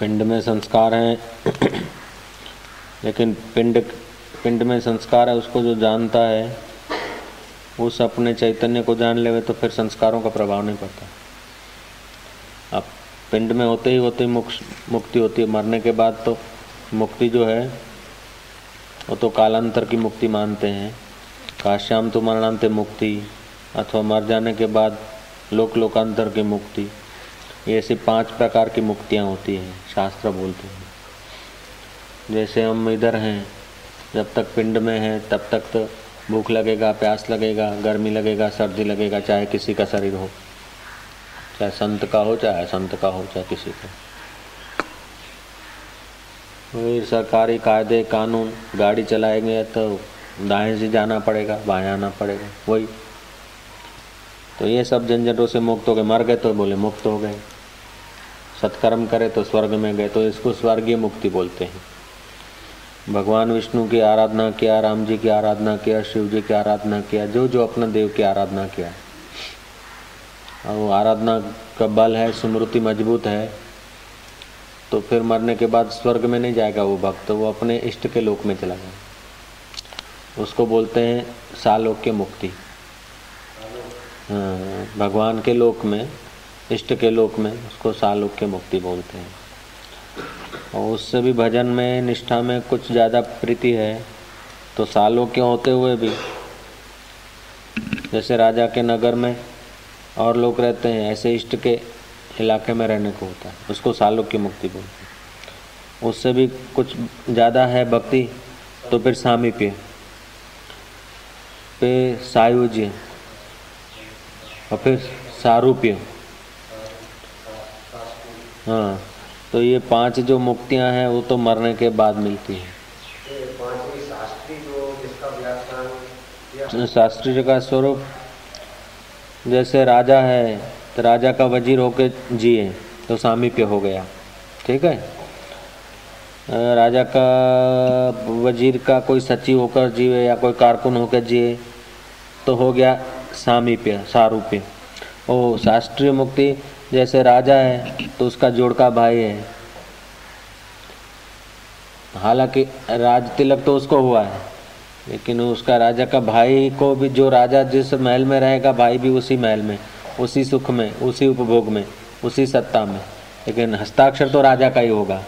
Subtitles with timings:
[0.00, 1.18] पिंड में संस्कार हैं।
[3.04, 3.82] लेकिन पिंड
[4.44, 6.56] पिंड में संस्कार है, उसको जो जानता है
[7.80, 11.06] उस अपने चैतन्य को जान लेवे तो फिर संस्कारों का प्रभाव नहीं पड़ता।
[12.76, 12.84] अब
[13.32, 16.36] पिंड में होते ही होते ही मुक्ति होती है। मरने के बाद तो
[16.94, 17.66] मुक्ति जो है,
[19.10, 20.94] वो तो कालांतर की मुक्ति मानते हैं।
[21.64, 23.22] काश्याम तो मरणांत मुक्ति,
[23.76, 24.98] अथवा मर जाने के बाद
[25.52, 26.90] लोक लोकांतर की मुक्ति।
[27.68, 30.82] ये ऐसी पाँच प्रकार की मुक्तियाँ होती हैं, शास्त्र बोलते हैं।
[32.30, 33.46] जैसे हम इधर हैं,
[34.14, 35.88] जब तक पिंड में हैं, तब तक तो
[36.30, 40.28] भूख लगेगा, प्यास लगेगा, गर्मी लगेगा, सर्दी लगेगा, चाहे किसी का शरीर हो,
[41.58, 43.88] चाहे संत का हो, चाहे संत का हो, चाहे किसी का।
[46.72, 50.00] फिर सरकारी कायदे, कानून, गाड़ी चलाएँगे तो
[50.48, 52.86] दाएँ से जाना पड़ेगा, बाएँ आना पड़ेगा, वही।
[54.58, 57.38] तो ये सब झंझटों से मुक्त हो गए, मर गए तो बोले, मुक्त हो गए।
[58.62, 61.82] सत्कर्म करे तो स्वर्ग में गए तो इसको स्वर्गीय मुक्ति बोलते हैं।
[63.10, 67.26] भगवान विष्णु की आराधना किया, राम जी की आराधना किया, शिव जी की आराधना किया,
[67.26, 68.92] जो जो अपना देव की आराधना किया।
[70.66, 71.38] और वो आराधना
[71.78, 73.50] का बल है, स्मृति मज़बूत है
[74.90, 78.20] तो फिर मरने के बाद स्वर्ग में नहीं जाएगा वो भक्त, वो अपने इष्ट के
[78.20, 81.24] लोक में चला जाएगा उसको बोलते हैं
[81.62, 82.50] सालोक्य मुक्ति।
[84.30, 86.08] हाँ भगवान के लोक में
[86.70, 89.36] इष्ट के लोक में उसको सालोक के मुक्ति बोलते हैं।
[90.74, 94.02] और उससे भी भजन में, निष्ठा में कुछ ज़्यादा प्रीति है
[94.76, 96.10] तो सालों के होते हुए भी,
[98.12, 99.36] जैसे राजा के नगर में
[100.18, 101.80] और लोग रहते हैं, ऐसे इष्ट के
[102.40, 106.94] इलाके में रहने को होता है। उसको सालों की मुक्ति बोलते हैं। उससे भी कुछ
[107.30, 108.28] ज़्यादा है भक्ति
[108.90, 109.72] तो फिर सामीप्य
[111.80, 111.90] पे
[112.24, 112.90] सायुज्य
[114.72, 114.96] और फिर
[115.42, 115.98] सारूप्य
[118.68, 119.00] हाँ
[119.52, 122.72] तो ये पाँच जो मुक्तियाँ हैं वो तो मरने के बाद मिलती हैं।
[126.86, 128.02] शास्त्री जी का स्वरूप
[129.48, 130.56] जैसे राजा है
[130.96, 132.68] तो राजा का वज़ीर होके जिए
[133.08, 134.04] तो सामीप्य हो गया।
[134.66, 134.96] ठीक है?
[136.76, 137.28] राजा का
[138.44, 141.58] वज़ीर का कोई सचिव होकर जिए या कोई कारकुन होकर जिए
[142.46, 142.94] तो हो गया
[143.36, 144.62] सामीप्य सारूप्य
[145.30, 146.48] ओ शास्त्रीय मुक्ति
[146.92, 149.44] जैसे राजा है तो उसका जोड़का भाई है।
[152.14, 154.40] हालाँकि राज तिलक तो उसको हुआ है,
[155.08, 159.08] लेकिन उसका राजा का भाई को भी, जो राजा जिस महल में रहेगा, भाई भी
[159.08, 159.78] उसी महल में,
[160.20, 161.84] उसी सुख में, उसी उपभोग में,
[162.24, 163.00] उसी सत्ता में।
[163.46, 165.22] लेकिन हस्ताक्षर तो राजा का ही होगा।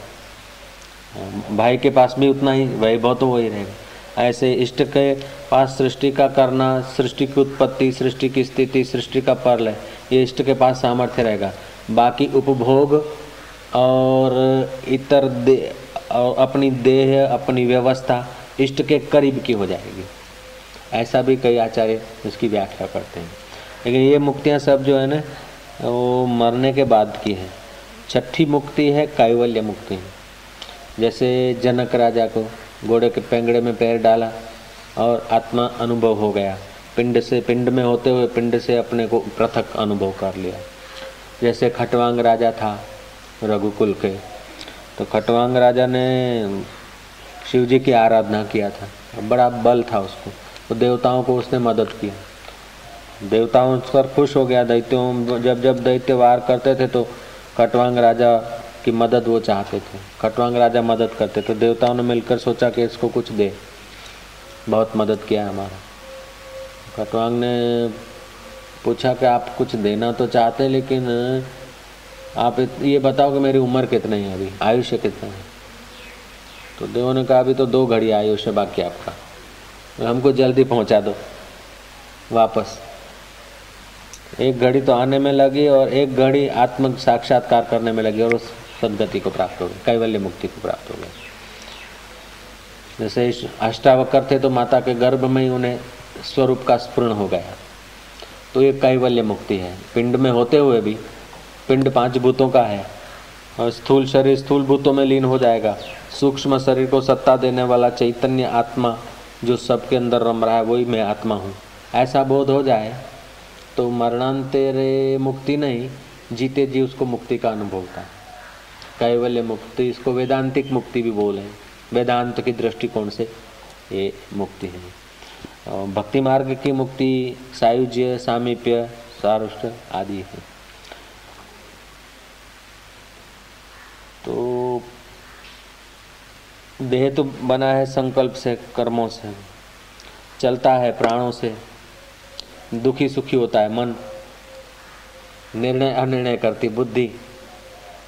[1.50, 3.72] भाई के पास भी उतना ही, वैभव तो वही रहेगा।
[4.20, 5.14] ऐसे इष्ट के
[5.50, 9.76] पास सृष्टि का करना, सृष्टि की उत्पत्ति, सृष्टि की स्थिति, सृष्टि का परलय
[10.12, 11.52] ये इष्ट के पास सामर्थ्य रहेगा।
[11.90, 13.16] बाकी उपभोग
[13.74, 14.32] और
[14.88, 15.72] इतर दे,
[16.12, 18.28] और अपनी देह, अपनी व्यवस्था
[18.60, 20.04] इष्ट के करीब की हो जाएगी।
[20.92, 23.28] ऐसा भी कई आचार्य इसकी व्याख्या करते हैं।
[23.86, 25.22] लेकिन ये मुक्तियाँ सब जो है ना,
[25.88, 27.48] वो मरने के बाद की है।
[28.08, 29.98] छठी मुक्ति है, कैवल्य मुक्ति।
[31.00, 32.50] जैसे जनक राजा को
[32.84, 34.30] घोड़े के पेंगड़े में पैर डाला
[34.98, 36.56] और आत्मा अनुभव हो गया।
[36.96, 40.58] पिंड से, पिंड में होते हुए पिंड से अपने को पृथक अनुभव कर लिया।
[41.42, 42.78] जैसे खटवांग राजा था
[43.44, 44.08] रघुकुल के
[44.98, 46.64] तो खटवांग राजा ने
[47.50, 48.88] शिव जी की आराधना किया था।
[49.20, 50.30] बड़ा बल था उसको
[50.68, 52.14] तो देवताओं को उसने मदद किया
[53.28, 57.06] देवताओं पर खुश हो गया, दैत्यों जब जब दैत्य वार करते थे तो
[57.56, 58.36] खटवांग राजा
[58.84, 62.84] की मदद वो चाहते थे। खटवांग राजा मदद करते तो देवताओं ने मिलकर सोचा कि
[62.84, 63.52] इसको कुछ दे।
[64.68, 65.78] बहुत मदद किया है हमारा।
[66.96, 67.88] खटवांग ने
[68.84, 71.44] पूछा कि आप कुछ देना तो चाहते हैं, लेकिन
[72.36, 74.50] आप ये बताओ कि मेरी उम्र कितनी है अभी?
[74.62, 75.42] आयुष्य कितना है?
[76.78, 79.12] तो देवों ने कहा, अभी तो दो घड़ी आयुष्य बाकी आपका।
[79.98, 81.14] तो हमको जल्दी पहुँचा दो।
[82.32, 82.78] वापस।
[84.40, 88.34] एक घड़ी तो आने में लगी और एक घड़ी आत्म साक्षात्कार करने में लगी और
[88.34, 88.42] उस
[88.80, 91.08] सदगति को प्राप्त हो गई कैवल्य मुक्ति को प्राप्त हो गई
[92.98, 93.32] जैसे
[93.62, 95.78] अष्टावकर थे तो माता के गर्भ में ही उन्हें
[96.24, 97.54] स्वरूप का स्पूर्ण हो गया।
[98.54, 100.94] तो ये कैवल्य मुक्ति है। पिंड में होते हुए भी,
[101.68, 102.84] पिंड पाँच भूतों का है,
[103.60, 105.76] और स्थूल शरीर स्थूल भूतों में लीन हो जाएगा।
[106.20, 108.96] सूक्ष्म शरीर को सत्ता देने वाला चैतन्य आत्मा
[109.44, 111.54] जो सबके अंदर रम रहा है, वही मैं आत्मा हूँ।
[111.94, 112.94] ऐसा बोध हो जाए
[113.76, 115.90] तो मरणांतरे मुक्ति नहीं,
[116.32, 118.18] जीते जी उसको मुक्ति का अनुभव होता है।
[119.00, 121.42] कैवल्य मुक्ति, इसको वेदांतिक मुक्ति भी बोले
[121.92, 123.30] वेदांत की दृष्टिकोण से
[123.92, 128.84] ये मुक्ति है। भक्ति मार्ग की मुक्ति, सायुज्य, सामीप्य,
[129.22, 130.38] सारुष्ट आदि है।
[134.24, 134.82] तो
[136.82, 139.32] देह तो बना है संकल्प से, कर्मों से,
[140.40, 141.54] चलता है प्राणों से,
[142.74, 143.94] दुखी सुखी होता है मन,
[145.56, 147.10] निर्णय अनिर्णय करती बुद्धि।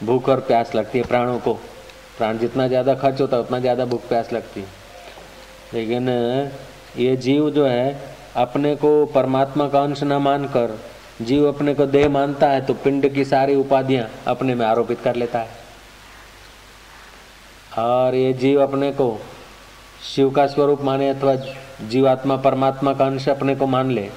[0.03, 1.53] भूख और प्यास लगती है प्राणों को।
[2.19, 4.67] प्राण जितना ज़्यादा खर्च होता है, उतना ज़्यादा भूख प्यास लगती है।
[5.75, 6.09] लेकिन,
[6.97, 8.01] ये जीव जो है,
[8.37, 10.79] अपने को परमात्मा का अंश न मानकर,
[11.23, 15.17] जीव अपने को देह मानता है तो पिंड की सारी उपाधियाँ अपने में आरोपित कर
[15.17, 15.61] लेता है।
[17.79, 19.19] और ये जीव अपने को
[20.05, 21.35] शिव का स्वरूप माने अथवा
[21.83, 24.09] जीवात्मा, परमात्मा का अंश अपने को मान ले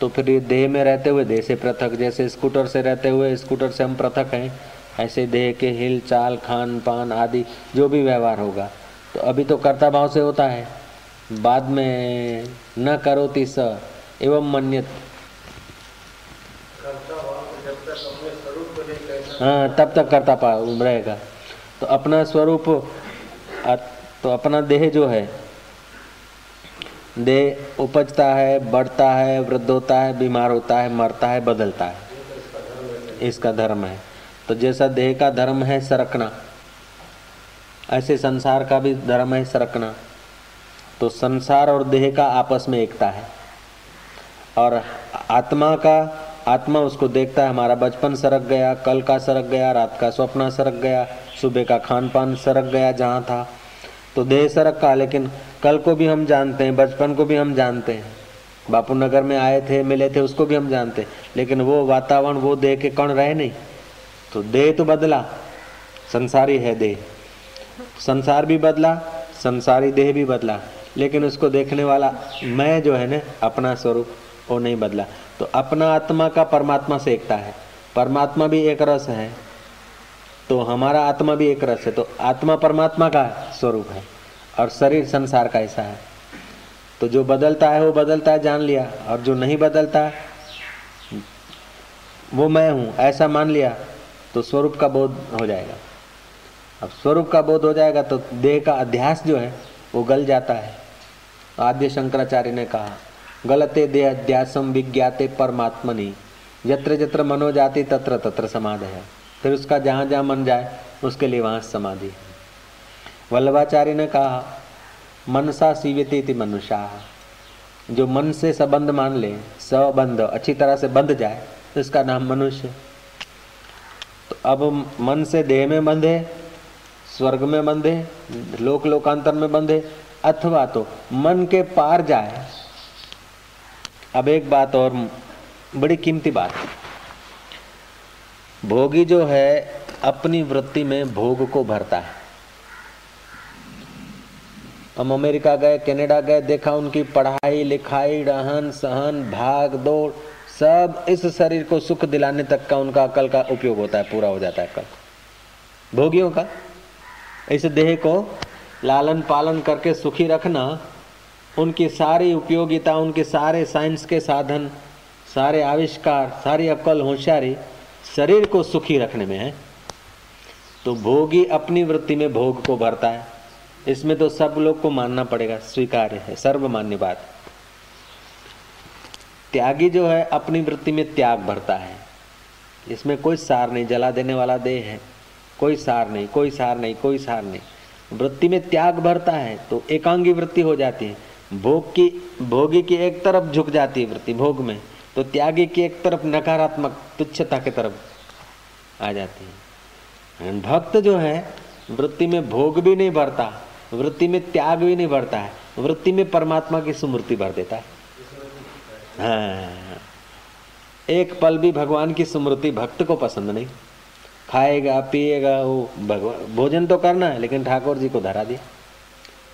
[0.00, 3.34] तो फिर ये देह में रहते हुए, देह से पृथक, जैसे स्कूटर से रहते हुए,
[3.36, 4.52] स्कूटर से हम पृथक हैं
[5.00, 7.44] ऐसे देह के हिल चाल खान पान आदि
[7.76, 8.70] जो भी व्यवहार होगा।
[9.14, 10.66] तो अभी तो कर्ता भाव से होता है।
[11.32, 12.46] बाद में
[12.78, 13.58] न करोति स
[14.22, 14.88] एवं मन्यत।
[19.40, 20.52] हाँ तब तक करता पा
[20.82, 21.16] रहेगा।
[21.80, 22.64] तो अपना स्वरूप
[24.22, 25.28] तो अपना देह जो है
[27.18, 33.28] देह उपजता है बढ़ता है वृद्ध होता है बीमार होता है मरता है बदलता है।
[33.28, 33.98] इसका धर्म है।
[34.48, 36.30] तो जैसा देह का धर्म है सरकना,
[37.90, 39.94] ऐसे संसार का भी धर्म है सरकना।
[41.00, 43.22] तो संसार और देह का आपस में एकता है।
[44.58, 44.82] और
[45.30, 45.98] आत्मा का,
[46.48, 50.50] आत्मा उसको देखता है, हमारा बचपन सरक गया, कल का सरक गया, रात का स्वप्न
[50.50, 51.06] सरक गया,
[51.40, 53.48] सुबह का खान पान सरक गया, जहाँ था।
[54.16, 55.30] तो देह सरक का लेकिन
[55.62, 58.04] कल को भी हम जानते हैं, बचपन को भी हम जानते हैं।
[58.70, 62.36] बापू नगर में आए थे, मिले थे, उसको भी हम जानते हैं। लेकिन वो वातावरण,
[62.36, 63.50] वो देह के कण रहे नहीं।
[64.32, 65.22] तो देह तो बदला,
[66.12, 66.98] संसारी है देह
[68.00, 68.94] संसार भी बदला,
[69.42, 70.58] संसारी देह भी बदला,
[70.96, 72.12] लेकिन उसको देखने वाला
[72.44, 74.08] मैं जो है ना, अपना स्वरूप,
[74.48, 75.04] वो नहीं बदला।
[75.38, 77.54] तो अपना आत्मा का परमात्मा से एकता है।
[77.96, 79.30] परमात्मा भी एक रस है
[80.48, 83.24] तो हमारा आत्मा भी एक रस है तो आत्मा परमात्मा का
[83.60, 84.02] स्वरूप है,
[84.58, 85.98] और शरीर संसार का ऐसा है।
[87.00, 90.10] तो जो बदलता है, वो बदलता है, जान लिया, और जो नहीं बदलता,
[92.34, 93.74] वो मैं हूँ, ऐसा मान लिया
[94.34, 95.74] तो स्वरूप का बोध हो जाएगा।
[96.82, 99.52] अब स्वरूप का बोध हो जाएगा तो देह का अध्यास जो है,
[99.94, 100.74] वो गल जाता है।
[101.60, 102.96] आद्य शंकराचार्य ने कहा,
[103.46, 106.12] गलते देह अध्यासम विज्ञाते परमात्मनि।
[106.66, 109.02] यत्र यत्र मनो जाति तत्र तत्र समाधि है।
[109.42, 112.30] फिर उसका जहाँ जहाँ मन जाए, उसके लिए वहाँ समाधि है।
[113.32, 114.44] वल्लभाचार्य ने कहा,
[115.28, 116.88] मनसा सीवती मनुष्या
[117.90, 121.42] जो मन से संबंध मान ले सबंध अच्छी तरह से बंध जाए
[121.74, 122.70] तो इसका नाम मनुष्य
[124.32, 126.26] तो अब मन से देह में बंधे,
[127.18, 128.06] स्वर्ग में बंधे,
[128.60, 129.92] लोक लोकांतर में बंधे,
[130.24, 132.46] अथवा तो मन के पार जाए।
[134.14, 135.10] अब एक बात और
[135.76, 136.52] बड़ी कीमती बात।
[138.64, 142.14] भोगी जो है, अपनी वृत्ति में भोग को भरता है।
[144.98, 150.12] हम अमेरिका गए, कनाडा गए, देखा उनकी पढ़ाई, लिखाई रहन सहन भाग दौड़
[150.60, 154.28] सब इस शरीर को सुख दिलाने तक का उनका अकल का उपयोग होता है, पूरा
[154.28, 154.82] हो जाता है अकल।
[155.96, 156.44] भोगियों का,
[157.52, 158.38] इस देह को
[158.84, 160.80] लालन पालन करके सुखी रखना,
[161.58, 164.70] उनकी सारी उपयोगिता, उनके सारे साइंस के साधन,
[165.34, 167.56] सारे आविष्कार, सारी अक्ल, होशियारी
[168.16, 169.54] शरीर को सुखी रखने में है।
[170.84, 173.26] तो भोगी अपनी वृत्ति में भोग को भरता है।
[173.88, 177.18] इसमें तो सब लोग को मानना पड़ेगा, स्वीकार्य है, सर्वमान्य बात।
[179.52, 181.96] त्यागी जो है, अपनी वृत्ति में त्याग भरता है।
[182.90, 185.00] इसमें कोई सार नहीं, जला देने वाला देह है।
[185.60, 187.60] कोई सार नहीं, कोई सार नहीं, कोई सार नहीं।
[188.12, 191.16] वृत्ति में त्याग भरता है तो एकांगी वृत्ति हो जाती है।
[191.52, 192.08] भोग की,
[192.42, 194.80] भोगी की एक तरफ़ झुक जाती है वृत्ति, भोग में।
[195.16, 197.92] तो त्यागी की एक तरफ़ नकारात्मक तुच्छता की तरफ़
[199.02, 201.54] आ जाती है। भक्त जो है,
[201.90, 203.52] वृत्ति में भोग भी नहीं भरता,
[203.92, 207.84] वृत्ति में त्याग भी नहीं भरता है। वृत्ति में परमात्मा की स्मृति भर देता है।
[211.08, 213.66] एक पल भी भगवान की स्मृति भक्त को पसंद नहीं।
[214.48, 218.60] खाएगा, पिएगा, वो भगवान, भोजन तो करना है, लेकिन ठाकुर जी को धरा दिया।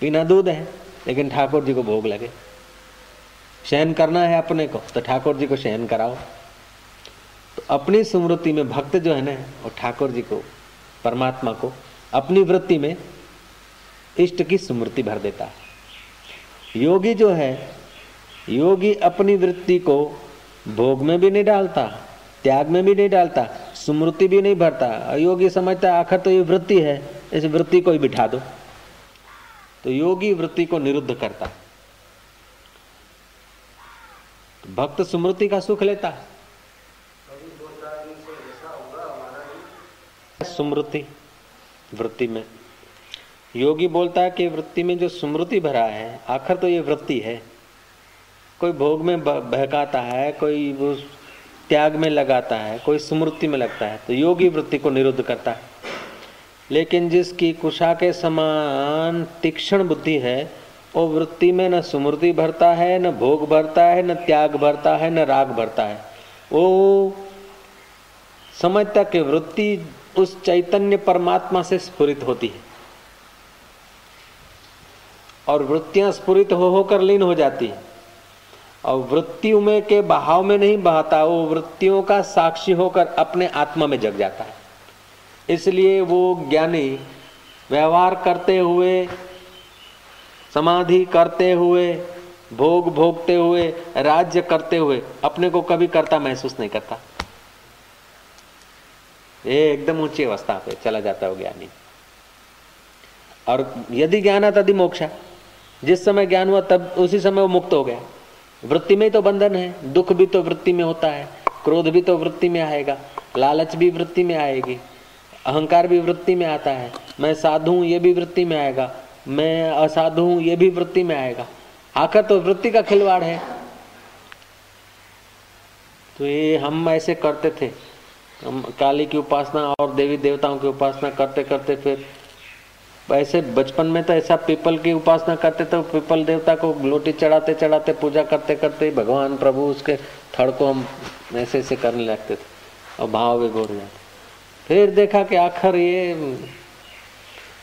[0.00, 0.68] पीना दूध है,
[1.06, 2.30] लेकिन ठाकुर जी को भोग लगे।
[3.64, 6.14] शयन करना है अपने को तो ठाकुर जी को शयन कराओ।
[7.56, 10.42] तो अपनी स्मृति में भक्त जो है ना, वो ठाकुर जी को,
[11.04, 11.72] परमात्मा को,
[12.12, 12.96] अपनी वृत्ति में
[14.16, 15.66] इष्ट की स्मृति भर देता है।
[16.76, 17.77] योगी जो है
[18.48, 20.20] योगी अपनी वृत्ति को
[20.68, 21.86] भोग में भी नहीं डालता,
[22.42, 26.80] त्याग में भी नहीं डालता, स्मृति भी नहीं भरता। योगी समझता आखिर तो ये वृत्ति
[26.80, 28.40] है, इस वृत्ति को ही बिठा दो।
[29.84, 31.46] तो योगी वृत्ति को निरुद्ध करता।
[34.64, 36.12] तो भक्त स्मृति का सुख लेता।
[40.42, 41.04] स्मृति,
[41.94, 42.44] वृत्ति में।
[43.56, 47.57] योगी बोलता है कि वृत्ति में जो स्मृति भरा है, आखिर तो ये वृत्ति है।
[48.60, 50.72] कोई भोग में बहकाता है, कोई
[51.68, 55.50] त्याग में लगाता है, कोई स्मृति में लगता है तो योगी वृत्ति को निरुद्ध करता
[55.50, 55.60] है।
[56.70, 60.50] लेकिन जिसकी कुशा के समान तीक्ष्ण बुद्धि है,
[60.96, 65.10] वो वृत्ति में न स्मृति भरता है, न भोग भरता है, न त्याग भरता है,
[65.10, 66.04] न राग भरता है।
[66.52, 67.16] वो
[68.62, 69.86] समझता कि वृत्ति
[70.18, 72.60] उस चैतन्य परमात्मा से स्फुरित होती है।
[75.48, 77.87] और वृत्तियाँ स्फुरित हो, होकर लीन हो जाती है।
[78.88, 83.86] और वृत्तियों में के बहाव में नहीं बहाता, वो वृत्तियों का साक्षी होकर अपने आत्मा
[83.86, 84.54] में जग जाता है।
[85.48, 87.00] इसलिए वो ज्ञानी
[87.70, 89.08] व्यवहार करते हुए,
[90.54, 91.94] समाधि करते हुए,
[92.52, 96.98] भोग भोगते हुए, राज्य करते हुए अपने को कभी करता महसूस नहीं करता।
[99.46, 101.68] ये एकदम ऊँची अवस्था पे चला जाता है ज्ञानी।
[103.48, 105.08] और यदि ज्ञान आता तभी मोक्षा
[105.84, 108.00] जिस समय ज्ञान हुआ तब उसी समय वो मुक्त हो गया।
[108.62, 111.28] वृत्ति में तो बंधन है, दुख भी तो वृत्ति में होता है,
[111.64, 112.96] क्रोध भी तो वृत्ति में आएगा,
[113.36, 114.78] लालच भी वृत्ति में आएगी,
[115.46, 118.90] अहंकार भी वृत्ति में आता है, मैं साधु हूँ, ये भी वृत्ति में आएगा,
[119.28, 121.46] मैं असाधु हूँ, ये भी वृत्ति में आएगा।
[121.94, 123.38] आखिर तो वृत्ति का खिलवाड़ है।
[126.16, 127.70] तो ये हम ऐसे करते थे,
[128.40, 132.04] हम काली की उपासना और देवी देवताओं की उपासना करते करते फिर
[133.14, 137.54] ऐसे बचपन में तो ऐसा पीपल की उपासना करते तो पीपल देवता को लोटी चढ़ाते
[137.54, 139.96] चढ़ाते, पूजा करते करते भगवान प्रभु उसके
[140.34, 140.86] थड़ को हम
[141.34, 144.06] ऐसे ऐसे करने लगते थे और भाव भी घोर जाते
[144.66, 146.12] फिर देखा कि आखिर ये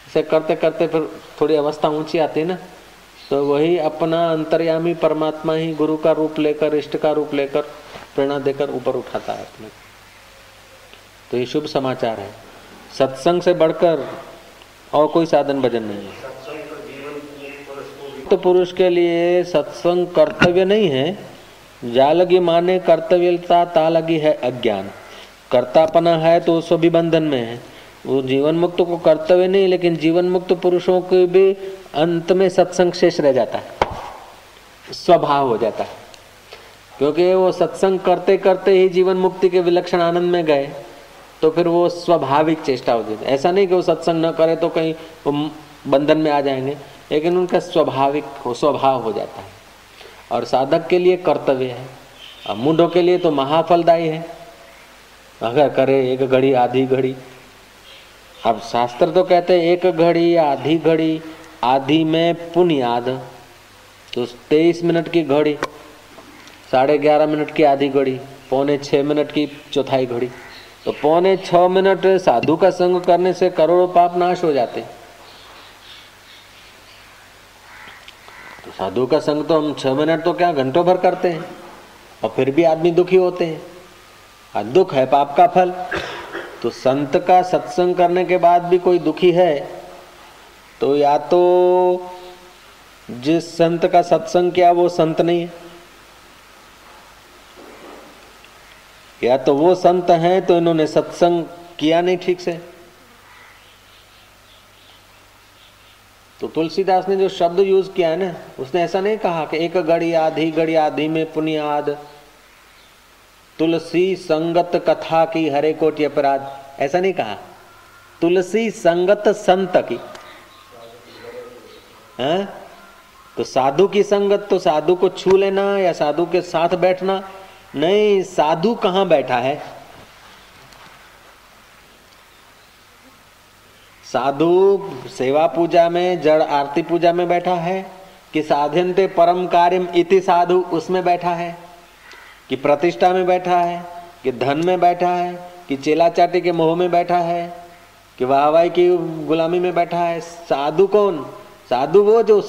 [0.08, 1.10] ऐसे करते करते फिर
[1.42, 2.58] थोड़ी अवस्था ऊँची आती ना
[3.30, 7.62] तो वही अपना अंतर्यामी परमात्मा ही गुरु का रूप लेकर, इष्ट का रूप लेकर,
[8.16, 9.68] प्रेरणा देकर ऊपर उठाता है अपने
[11.32, 12.30] तो ये शुभ समाचार है।
[12.98, 14.08] सत्संग से बढ़कर
[14.96, 16.26] और कोई साधन भजन नहीं है।
[18.30, 21.18] तो पुरुष के लिए सत्संग कर्तव्य नहीं है।
[21.86, 24.92] जा लगी माने कर्तव्यता ता लगी है अज्ञान।
[25.52, 27.62] कर्तापना है तो सो भी बंधन में है।
[28.06, 31.54] वो जीवन मुक्त को कर्तव्य नहीं, लेकिन जीवन मुक्त पुरुषों के भी
[31.96, 33.66] अंत में सत्संग शेष रह जाता है।
[34.92, 35.90] स्वभाव हो जाता है।
[36.98, 40.70] क्योंकि वो सत्संग करते करते ही जीवन मुक्ति के विलक्षण आनंद में गए।
[41.42, 44.70] तो फिर वो स्वाभाविक चेष्टा होती है। ऐसा नहीं कि वो सत्संग न करे तो
[44.70, 44.94] कहीं
[45.28, 45.52] वो
[45.88, 46.78] बंधन में आ जाएँगे,
[47.12, 49.54] लेकिन उनका स्वाभाविक हो, स्वभाव हो जाता है।
[50.32, 51.86] और साधक के लिए कर्तव्य है,
[52.50, 54.26] और मुंडों के लिए तो महाफलदायी है।
[55.42, 57.16] अगर करे एक घड़ी, आधी घड़ी।
[58.46, 61.22] अब शास्त्र तो कहते हैं, एक घड़ी, आधी घड़ी,
[61.64, 63.10] आधी में पुनियाद।
[64.14, 65.58] तो तेईस मिनट की घड़ी,
[66.72, 70.30] साढ़े ग्यारह मिनट की आधी घड़ी, पौने छः मिनट की चौथाई घड़ी।
[70.86, 74.82] तो पौने छ मिनट साधु का संग करने से करोड़ों पाप नाश हो जाते।
[78.66, 81.46] तो साधु का संग तो हम छह मिनट तो क्या घंटों भर करते हैं,
[82.22, 83.62] और फिर भी आदमी दुखी होते हैं।
[84.54, 85.72] और दुख है पाप का फल
[86.62, 89.54] तो संत का सत्संग करने के बाद भी कोई दुखी है
[90.82, 91.42] तो या तो
[93.10, 95.65] जिस संत का सत्संग किया वो संत नहीं है।
[99.26, 101.44] या तो वो संत हैं तो इन्होंने सत्संग
[101.80, 102.60] किया नहीं ठीक से?
[106.40, 109.78] तो तुलसीदास ने जो शब्द यूज़ किया है ना, उसने ऐसा नहीं कहा कि एक
[109.78, 111.90] घड़ी आधी घड़ी आधी में पुनियाद,
[113.60, 116.48] तुलसी संगत कथा की हरे कोटि अपराध।
[116.80, 117.38] ऐसा नहीं कहा।
[118.22, 120.00] तुलसी संगत संत की।
[122.20, 122.48] है?
[123.38, 127.18] तो साधु की संगत तो साधु को छू लेना या साधु के साथ बैठना
[127.76, 129.64] नहीं, साधु कहाँ बैठा है?
[134.14, 134.82] साधु
[135.18, 137.92] सेवा पूजा में, जड़ आरती पूजा में बैठा है?
[138.34, 141.58] कि साधनते परम कार्य इति साधु उसमें बैठा है?
[142.50, 143.86] कि प्रतिष्ठा में बैठा है?
[144.24, 145.52] कि धन में बैठा है?
[145.70, 147.68] कि चेला चाटी के मोह में बैठा है?
[148.18, 150.20] कि वाहवाई की गुलामी में बैठा है?
[150.22, 151.34] साधु कौन?
[151.70, 152.42] साधु वो जो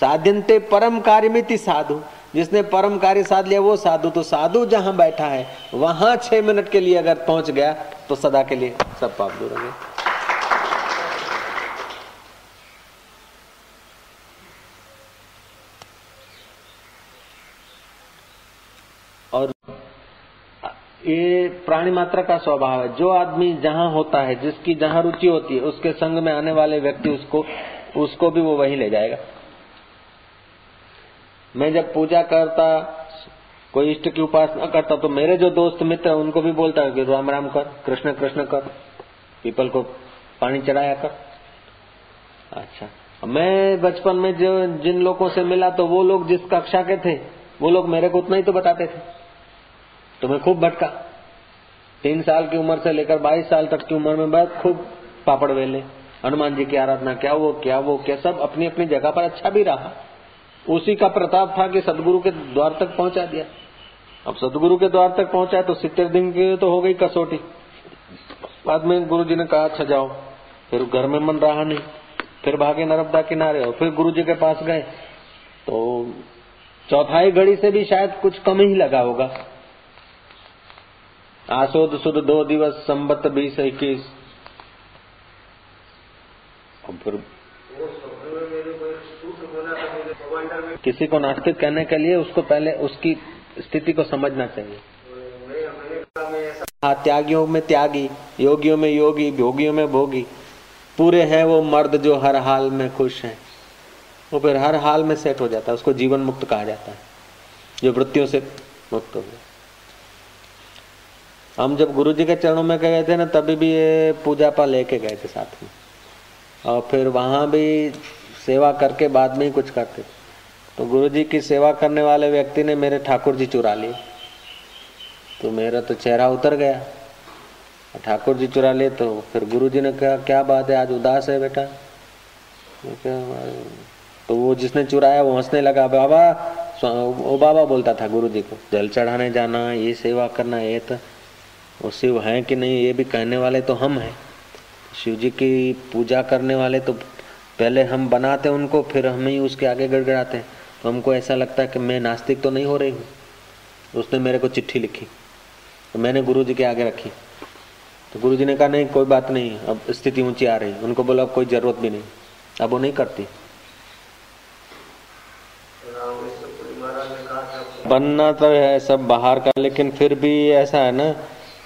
[0.00, 2.00] साधनते परम कार्य साधु।
[2.34, 6.68] जिसने परम कार्य साध लिया, वो साधु। तो साधु जहाँ बैठा है, वहाँ छह मिनट
[6.68, 7.72] के लिए अगर पहुँच गया
[8.08, 9.70] तो सदा के लिए सब पाप दूर होंगे
[19.32, 19.52] और
[21.06, 25.54] ये प्राणी मात्रा का स्वभाव है। जो आदमी जहाँ होता है, जिसकी जहाँ रुचि होती
[25.54, 27.44] है, उसके संग में आने वाले व्यक्ति उसको
[27.96, 29.16] उसको भी वो वही ले जाएगा।
[31.54, 32.78] मैं जब पूजा करता,
[33.74, 37.30] कोई इष्ट की उपासना करता तो मेरे जो दोस्त मित्र उनको भी बोलता कि राम
[37.30, 38.60] राम कर, कृष्ण कृष्ण कर,
[39.42, 39.82] पीपल को
[40.40, 41.10] पानी चढ़ाया कर।
[42.52, 42.88] अच्छा।
[43.26, 47.14] मैं बचपन में जो, जिन लोगों से मिला तो वो लोग जिस कक्षा के थे,
[47.60, 48.98] वो लोग मेरे को उतना ही तो बताते थे।
[50.20, 50.86] तो मैं खूब भटका।
[52.02, 54.86] तीन साल की उम्र से लेकर बाईस साल तक की उम्र में बहुत खूब
[55.26, 55.82] पापड़ वेले,
[56.24, 59.50] हनुमान जी की आराधना, क्या वो क्या वो, क्या सब अपनी अपनी जगह पर अच्छा
[59.50, 59.92] भी रहा।
[60.66, 63.44] उसी का प्रताप था कि सदगुरु के द्वार तक पहुँचा दिया।
[64.26, 67.36] अब सदगुरु के द्वार तक पहुँचा तो सितर दिन की तो हो गई कसौटी।
[68.66, 70.08] बाद में गुरु जी ने कहा अच्छा जाओ।
[70.70, 71.78] फिर घर में मन रहा नहीं।
[72.44, 74.80] फिर भागे नर्मदा किनारे और फिर गुरु जी के पास गए।
[75.66, 75.78] तो
[76.88, 79.30] चौथाई घड़ी से भी शायद कुछ कम ही लगा होगा।
[81.46, 84.06] आसोद सुद दो दिवस संबत बीस इक्कीस।
[86.88, 87.22] और फिर
[90.84, 93.14] किसी को नास्तिक कहने के लिए उसको पहले उसकी
[93.58, 94.78] स्थिति को समझना चाहिए।
[96.84, 98.10] हाँ त्यागियों में त्यागी,
[98.40, 100.26] योगियों में योगी, भोगियों में भोगी।
[100.98, 103.38] पूरे हैं वो मर्द जो हर हाल में खुश हैं।
[104.32, 106.98] वो फिर हर हाल में सेट हो जाता है, उसको जीवन मुक्त कहा जाता है।
[107.82, 108.42] जो वृत्तियों से
[108.92, 109.38] मुक्त हो गया।
[111.64, 114.64] हम जब गुरु जी के चरणों में गए थे ना, तभी भी ये पूजा पा
[114.64, 115.70] लेके गए थे साथ में।
[116.66, 117.92] और फिर वहाँ भी
[118.46, 120.02] सेवा करके बाद में ही कुछ करते।
[120.78, 123.92] तो गुरु जी की सेवा करने वाले व्यक्ति ने मेरे ठाकुर जी चुरा लिए।
[125.42, 126.80] तो मेरा तो चेहरा उतर गया।
[128.04, 131.28] ठाकुर जी चुरा लिए तो फिर गुरु जी ने कहा, क्या बात है, आज उदास
[131.28, 131.64] है बेटा?
[134.28, 136.30] तो वो जिसने चुराया वो हंसने लगा, बाबा
[136.82, 140.94] वो बाबा बोलता था गुरु जी को, जल चढ़ाने जाना, ये सेवा करना, ये तो
[141.80, 144.14] वो शिव हैं कि नहीं, ये भी कहने वाले तो हम हैं।
[144.94, 146.92] शिव जी की पूजा करने वाले तो
[147.60, 150.46] पहले हम बनाते उनको, फिर हम ही उसके आगे गड़गड़ाते हैं।
[150.82, 153.04] तो हमको ऐसा लगता है कि मैं नास्तिक तो नहीं हो रही हूँ।
[153.94, 155.06] उसने मेरे को चिट्ठी लिखी
[155.94, 157.10] तो मैंने गुरु जी के आगे रखी।
[158.12, 161.04] तो गुरु जी ने कहा, नहीं, कोई बात नहीं, अब स्थिति ऊँची आ रही उनको
[161.04, 162.02] बोला, अब कोई ज़रूरत भी नहीं,
[162.60, 163.26] अब वो नहीं करती।
[167.88, 171.10] बनना तो है सब बाहर का, लेकिन फिर भी ऐसा है ना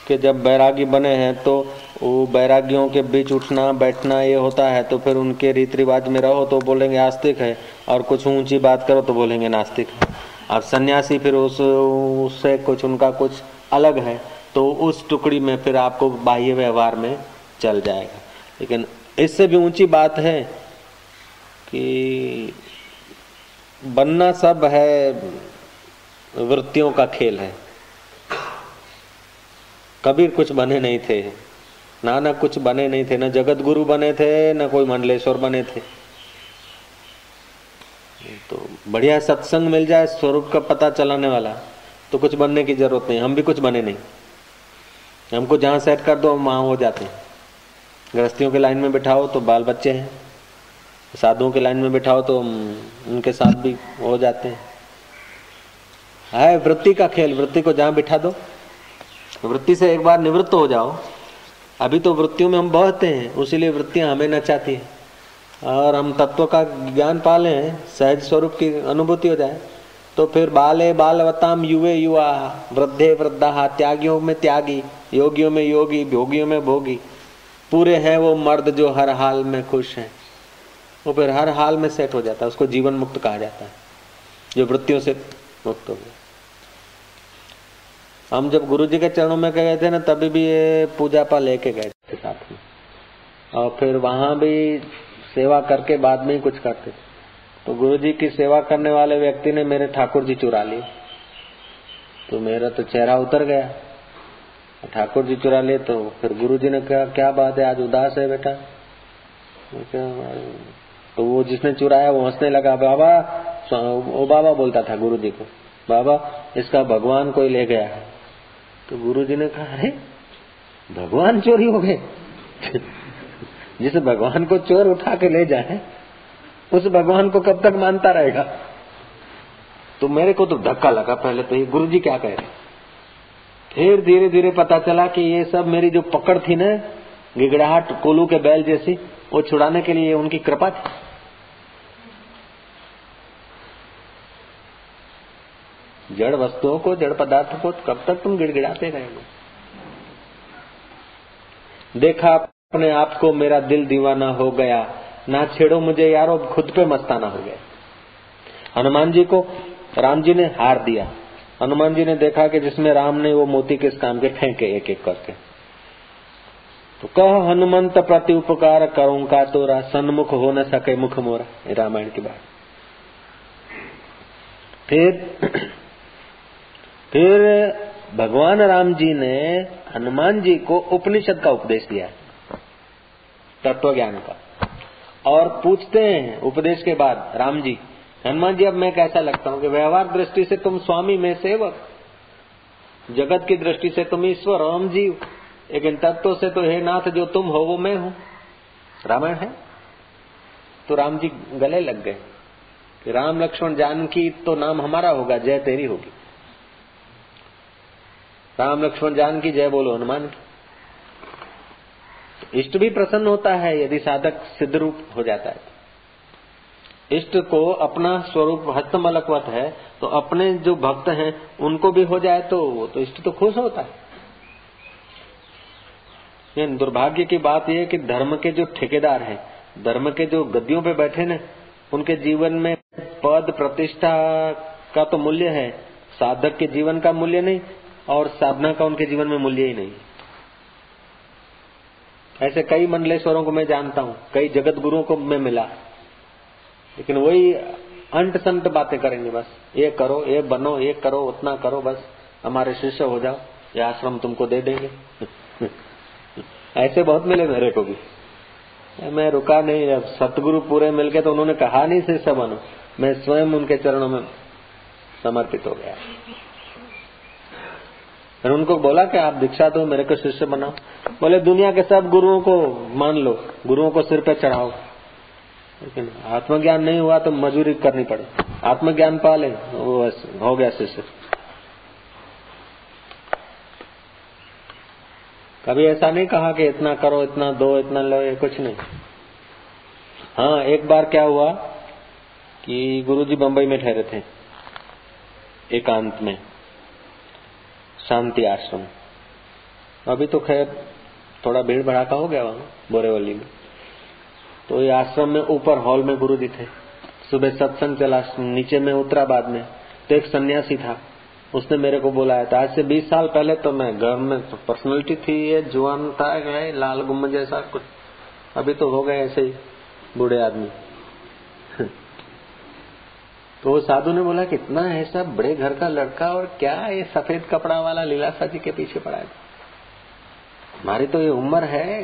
[0.09, 1.54] कि जब बैरागी बने हैं तो
[2.02, 6.20] वो बैरागियों के बीच उठना, बैठना ये होता है तो फिर उनके रीति रिवाज में
[6.20, 7.57] रहो तो बोलेंगे आस्तिक है,
[7.88, 10.09] और कुछ ऊँची बात करो तो बोलेंगे नास्तिक है।
[10.50, 13.33] और सन्यासी फिर उस, उससे कुछ, उनका कुछ
[13.72, 14.20] अलग है
[14.54, 17.16] तो उस टुकड़ी में फिर आपको बाह्य व्यवहार में
[17.61, 18.20] चल जाएगा।
[18.61, 18.85] लेकिन
[19.18, 20.42] इससे भी ऊँची बात है
[21.68, 22.54] कि
[23.83, 25.12] बनना सब है,
[26.35, 27.52] वृत्तियों का खेल है।
[30.04, 31.22] कबीर कुछ बने नहीं थे।
[32.04, 35.80] नानक कुछ बने नहीं थे, ना जगत गुरु बने थे, न कोई मंडलेश्वर बने थे।
[38.50, 41.54] तो बढ़िया सत्संग मिल जाए, स्वरूप का पता चलाने वाला
[42.12, 43.96] तो कुछ बनने की ज़रूरत नहीं, हम भी कुछ बने नहीं।
[45.30, 47.22] हमको जहाँ सेट कर दो, हम वहाँ हो जाते हैं।
[48.14, 50.10] गृहस्थियों के लाइन में बिठाओ तो बाल बच्चे हैं।
[51.14, 54.60] साधुओं के लाइन में बिठाओ तो उनके साथ भी हो जाते हैं।
[56.26, 58.34] है, वृत्ति का खेल, वृत्ति को जहाँ बिठा दो,
[59.44, 60.96] वृत्ति से एक बार निवृत्त हो जाओ।
[61.80, 64.88] अभी तो वृत्तियों में हम बहते हैं, उसीलिए वृत्तियाँ हमें नचाती हैं।
[65.66, 66.62] और हम तत्व का
[66.94, 69.60] ज्ञान पाले हैं, सहज स्वरूप की अनुभूति हो जाए
[70.16, 72.30] तो फिर बाले बालवताम युवे युवा,
[72.72, 74.82] वृद्धे वृद्धा, त्यागियों में त्यागी,
[75.14, 76.98] योगियों में योगी, भोगियों में भोगी।
[77.70, 80.10] पूरे हैं वो मर्द जो हर हाल में खुश हैं।
[81.06, 83.70] वो फिर हर हाल में सेट हो जाता है, उसको जीवन मुक्त कहा जाता है,
[84.56, 85.16] जो वृत्तियों से
[85.66, 86.12] मुक्त हो गया।
[88.32, 91.38] हम जब गुरु जी के चरणों में गए थे ना, तभी भी ये पूजा पा
[91.38, 92.58] लेके गए थे साथ में।
[93.54, 94.78] और फिर वहाँ भी
[95.34, 97.02] सेवा करके बाद में ही कुछ करते थे।
[97.66, 100.82] तो गुरु जी की सेवा करने वाले व्यक्ति ने मेरे ठाकुर जी चुरा लिए।
[102.30, 103.68] तो मेरा तो चेहरा उतर गया।
[104.94, 108.18] ठाकुर जी चुरा लिए तो फिर गुरु जी ने कहा, क्या बात है, आज उदास
[108.18, 108.52] है बेटा।
[111.16, 113.10] तो वो जिसने चुराया, वो हंसने लगा, बाबा
[113.72, 115.44] वो बाबा बोलता था गुरु जी को,
[115.88, 116.14] बाबा,
[116.56, 118.13] इसका भगवान कोई ले गया है।
[118.90, 119.88] तो गुरु जी ने कहा, अरे,
[120.97, 122.01] भगवान चोरी हो गए।
[123.81, 125.81] जिस भगवान को चोर उठा के ले जाए,
[126.73, 128.42] उस भगवान को कब तक मानता रहेगा?
[130.01, 132.64] तो मेरे को तो धक्का लगा पहले तो ये गुरु जी क्या कह रहे
[133.73, 136.77] फिर धीरे धीरे पता चला कि ये सब मेरी जो पकड़ थी ना,
[137.38, 138.99] गिगड़ाहट, कोलू के बैल जैसी,
[139.33, 141.03] वो छुड़ाने के लिए उनकी कृपा थी।
[146.12, 149.34] जड़ वस्तुओं को, जड़ पदार्थों को कब तक तुम गिड़गिड़ाते रहेंगे?
[152.00, 154.94] देखा अपने आप को मेरा दिल दीवाना हो गया,
[155.28, 157.56] ना छेड़ो मुझे यारो, खुद पे मस्ताना हो गया।
[158.80, 159.46] हनुमान जी को
[159.98, 161.10] राम जी ने हार दिया।
[161.62, 164.90] हनुमान जी ने देखा कि जिसमें राम ने, वो मोती किस काम के फेंके एक
[164.90, 165.32] एक करके।
[167.00, 172.08] तो कह हनुमंत, प्रति उपकार करूँ का तोरा, सन्मुख हो न सके मुख मोरा। रामायण
[172.08, 172.36] की बात।
[174.88, 175.36] फिर
[177.14, 177.40] फिर
[178.14, 179.37] भगवान राम जी ने
[179.94, 182.09] हनुमान जी को उपनिषद का उपदेश दिया
[183.62, 184.37] तत्व ज्ञान का।
[185.27, 187.79] और पूछते हैं उपदेश के बाद, राम जी,
[188.27, 191.77] हनुमान जी, अब मैं कैसा लगता हूँ कि व्यवहार दृष्टि से तुम स्वामी में सेवक,
[193.11, 195.09] जगत की दृष्टि से तुम ईश्वर राम जी,
[195.72, 198.14] लेकिन तत्व से तो हे नाथ, जो तुम हो, वो मैं हूँ।
[199.07, 199.50] रामायण है?
[200.88, 202.16] तो राम जी गले लग गए
[203.05, 206.12] कि राम लक्ष्मण जानकी तो नाम हमारा होगा, जय तेरी होगी।
[208.58, 210.42] राम लक्ष्मण जान की जय बोलो, हनुमान की।
[212.54, 215.56] इष्ट भी प्रसन्न होता है यदि साधक सिद्ध रूप हो जाता है।
[217.12, 222.42] इष्ट को अपना स्वरूप हस्तमलकवत है तो अपने जो भक्त हैं, उनको भी हो जाए
[222.42, 224.02] तो वो तो इष्ट तो खुश होता है।
[226.76, 229.38] दुर्भाग्य की बात यह कि धर्म के जो ठेकेदार हैं,
[229.84, 231.40] धर्म के जो गद्दियों पे बैठे न
[231.92, 232.76] उनके जीवन में
[233.24, 234.52] पद प्रतिष्ठा
[234.94, 235.70] का तो मूल्य है,
[236.14, 237.60] साधक के जीवन का मूल्य नहीं
[238.08, 239.92] और साधना का उनके जीवन में मूल्य ही नहीं।
[242.42, 245.64] ऐसे कई मंडलेश्वरों को मैं जानता हूँ, कई जगत गुरुओं को मैं मिला।
[246.98, 247.54] लेकिन वही
[248.12, 252.04] अंट संत बातें करेंगे बस। ये करो, ये बनो, ये करो, उतना करो, बस।
[252.44, 253.36] हमारे शिष्य हो जाओ,
[253.76, 254.90] ये आश्रम तुमको दे देंगे।
[256.76, 257.96] ऐसे बहुत मिले मेरे को भी।
[259.02, 262.60] मैं रुका नहीं, अब सतगुरु पूरे मिल गए तो उन्होंने कहा नहीं, शिष्य बनो।
[263.00, 264.28] मैं स्वयं उनके चरणों में
[265.22, 265.96] समर्पित हो गया।
[268.44, 270.70] फिर उनको बोला कि आप दीक्षा दो, मेरे को शिष्य बनाओ।
[271.20, 272.57] बोले, दुनिया के सब गुरुओं को
[272.94, 273.33] मान लो,
[273.66, 274.70] गुरुओं को सिर पे चढ़ाओ।
[275.83, 278.26] लेकिन आत्मज्ञान नहीं हुआ तो मजूरी करनी पड़े।
[278.64, 281.04] आत्मज्ञान पा ले वो हो गया शिष्य।
[285.64, 288.76] कभी ऐसा नहीं कहा कि इतना करो, इतना दो, इतना लो, ये कुछ नहीं।
[290.37, 291.52] हाँ एक बार क्या हुआ
[292.64, 294.22] कि गुरुजी बंबई में ठहरे थे,
[295.76, 296.38] एकांत में।
[298.08, 298.80] शांति आश्रम।
[300.12, 300.86] अभी तो खैर
[301.46, 303.46] थोड़ा भीड़ भड़ाका हो गया वहाँ, बोरेवली में।
[304.68, 306.64] तो ये आश्रम में ऊपर हॉल में गुरु जी थे।
[307.30, 309.64] सुबह सत्संग चला, नीचे में उतरा बाद में।
[310.08, 310.98] तो एक सन्यासी था।
[311.54, 314.58] उसने मेरे को बुलाया था। आज से 20 साल पहले तो मैं घर में तो
[314.68, 316.38] पर्सनैलिटी थी ये, जुआन था
[316.70, 317.82] लाल गुम्म जैसा कुछ।
[318.56, 319.54] अभी तो हो गए ऐसे ही,
[320.18, 320.68] बूढ़े आदमी।
[323.64, 327.44] तो वो साधु ने बोला कितना ऐसा बड़े घर का लड़का और क्या ये सफ़ेद
[327.50, 329.27] कपड़ा वाला लीलासा जी के पीछे पड़ा है?
[330.83, 332.03] हमारी तो ये उम्र है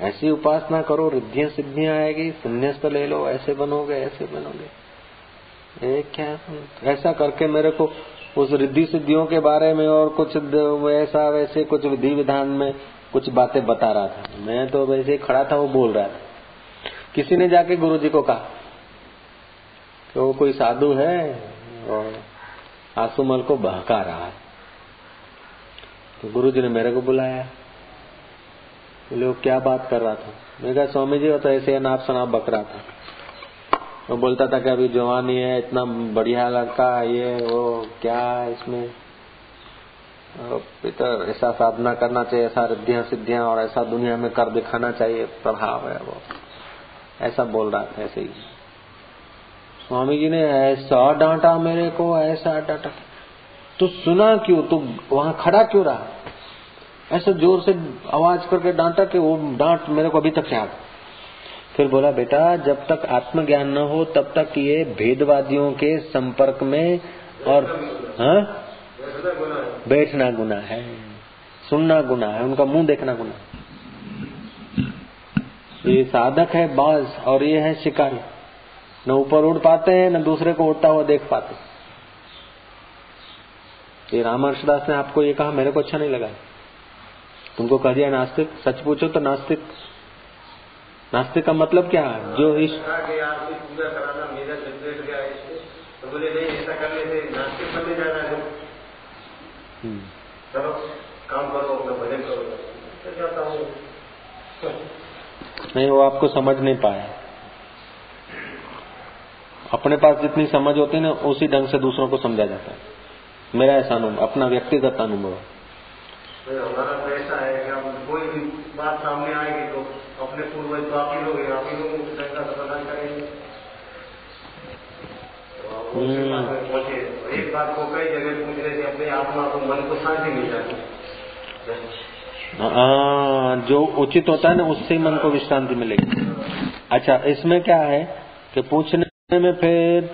[0.00, 6.38] ऐसी उपासना करो, रिद्धियाँ सिद्धियाँ आएगी, संन्यास तो ले लो, ऐसे बनोगे ऐसे बनोगे। क्या
[6.92, 7.90] ऐसा करके मेरे को
[8.38, 12.72] उस रिद्धि सिद्धियों के बारे में और कुछ वैसा वैसे कुछ विधि विधान में
[13.12, 16.20] कुछ बातें बता रहा था। मैं तो वैसे ही खड़ा था, वो बोल रहा था।
[17.14, 18.48] किसी ने जाके गुरु जी को कहा
[20.18, 21.34] तो कोई साधु है
[21.88, 22.12] और
[22.98, 24.32] आसुमल को बहका रहा है।
[26.22, 27.42] तो गुरु जी ने मेरे को बुलाया।
[29.12, 30.28] बोले क्या बात कर रहा था?
[30.64, 32.80] मैं कहा, स्वामी जी, वो तो ऐसे नाप शनाप बक रहा था।
[34.10, 38.90] वो बोलता था कि अभी जवानी है, इतना बढ़िया लड़का ये, वो, क्या इसमें?
[40.82, 45.24] पितर ऐसा साधना करना चाहिए, ऐसा रिद्धियाँ सिद्धियाँ और ऐसा दुनिया में कर दिखाना चाहिए,
[45.24, 46.16] प्रभाव है वो।
[47.20, 48.30] ऐसा बोल रहा था, ऐसे ही।
[49.88, 52.90] स्वामी जी ने ऐसा डांटा मेरे को, ऐसा डांटा।
[53.78, 54.62] तो सुना क्यों?
[54.62, 56.06] तू वहाँ खड़ा क्यों रहा?
[57.12, 57.74] ऐसा ज़ोर से
[58.14, 60.68] आवाज़ करके डांटा कि वो डांट मेरे को अभी तक याद।
[61.76, 67.00] फिर बोला, बेटा, जब तक आत्मज्ञान न हो, तब तक ये भेदवादियों के संपर्क में
[67.46, 67.64] और
[68.18, 68.64] हाँ?
[69.88, 70.94] बैठना गुना है,
[71.70, 73.32] सुनना गुना है, उनका मुँह देखना गुना
[75.86, 78.37] ये साधक है बाज और ये है शिकारी।
[79.08, 81.68] न ऊपर उड़ पाते हैं न दूसरे को उड़ता हुआ देख पाते
[84.16, 86.28] ये रामहर्षदास ने आपको ये कहा मेरे को अच्छा नहीं लगा।
[87.56, 89.62] तुमको कह दिया नास्तिक सच पूछो तो नास्तिक।
[91.14, 92.36] नास्तिक का मतलब क्या है?
[92.36, 92.70] जो इस
[99.82, 100.00] हम्म।
[101.30, 102.58] काम करो भजन करो।
[105.76, 107.27] नहीं वो आपको समझ नहीं पाया।
[109.72, 112.78] अपने पास जितनी समझ होती है ना उसी ढंग से दूसरों को समझा जाता है।
[113.54, 115.34] मेरा ऐसा अनुभव अपना व्यक्तिगत अनुभव।
[116.46, 118.40] तो हमारा तो ऐसा है कि हम कोई भी
[118.76, 119.78] बात सामने आएगी तो
[120.24, 123.26] अपने पूर्वज तो आप ही लोग आप ही लोग का समाधान करेंगे।
[125.88, 125.98] तो
[127.32, 130.46] एक बात को कई जगह पूछ रहे थे अपने आत्मा को मन को शांति मिल
[130.50, 130.72] जाती
[132.58, 136.26] हाँ, जो उचित होता है ना उससे ही मन को विश्रांति मिलेगी।
[136.90, 138.02] अच्छा इसमें क्या है
[138.54, 140.08] कि पूछने में फिर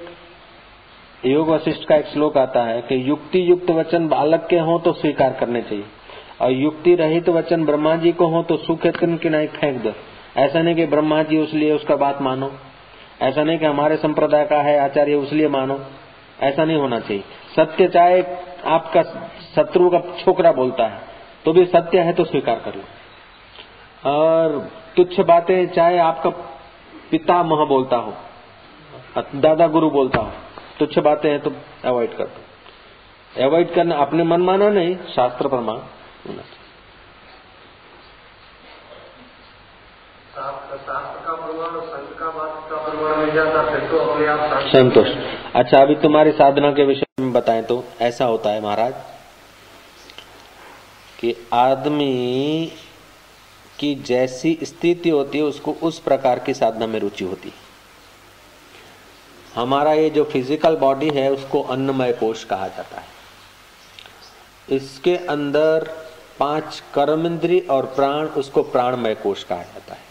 [1.22, 4.92] योग वशिष्ठ का एक श्लोक आता है कि युक्ति युक्त वचन बालक के हो तो
[4.92, 5.84] स्वीकार करने चाहिए।
[6.40, 9.92] और युक्ति रहित वचन ब्रह्मा जी को हो तो सूखे तिन किनाई फेंक दो।
[10.36, 12.50] ऐसा नहीं कि ब्रह्मा जी उसलिए उसका बात मानो।
[13.22, 15.78] ऐसा नहीं कि हमारे संप्रदाय का है, आचार्य उसलिए मानो।
[16.42, 17.22] ऐसा नहीं होना चाहिए।
[17.56, 18.22] सत्य चाहे
[18.68, 19.02] आपका
[19.54, 21.00] शत्रु का छोकरा बोलता है
[21.44, 24.58] तो भी सत्य है तो स्वीकार कर लो और
[24.96, 26.30] तुच्छ बातें चाहे आपका
[27.10, 28.14] पिता मह बोलता हो
[29.16, 30.30] दादा गुरु बोलता हो
[30.78, 31.50] तुच्छ बातें हैं तो
[31.84, 35.76] अवॉइड कर दो। अवॉइड करना अपने मन माना नहीं शास्त्र प्रमाण
[36.26, 36.62] होना चाहिए
[44.72, 45.08] संतोष।
[45.54, 48.94] अच्छा अभी तुम्हारी साधना के विषय में बताएँ तो ऐसा होता है महाराज
[51.20, 52.72] कि आदमी
[53.78, 57.63] की जैसी स्थिति होती है उसको उस प्रकार की साधना में रुचि होती है।
[59.54, 63.12] हमारा ये जो फ़िज़िकल बॉडी है, उसको अन्नमय कोष कहा जाता है।
[64.76, 65.90] इसके अंदर
[66.38, 70.02] पाँच कर्म इंद्री और प्राण, उसको प्राणमय कोष कहा जाता है।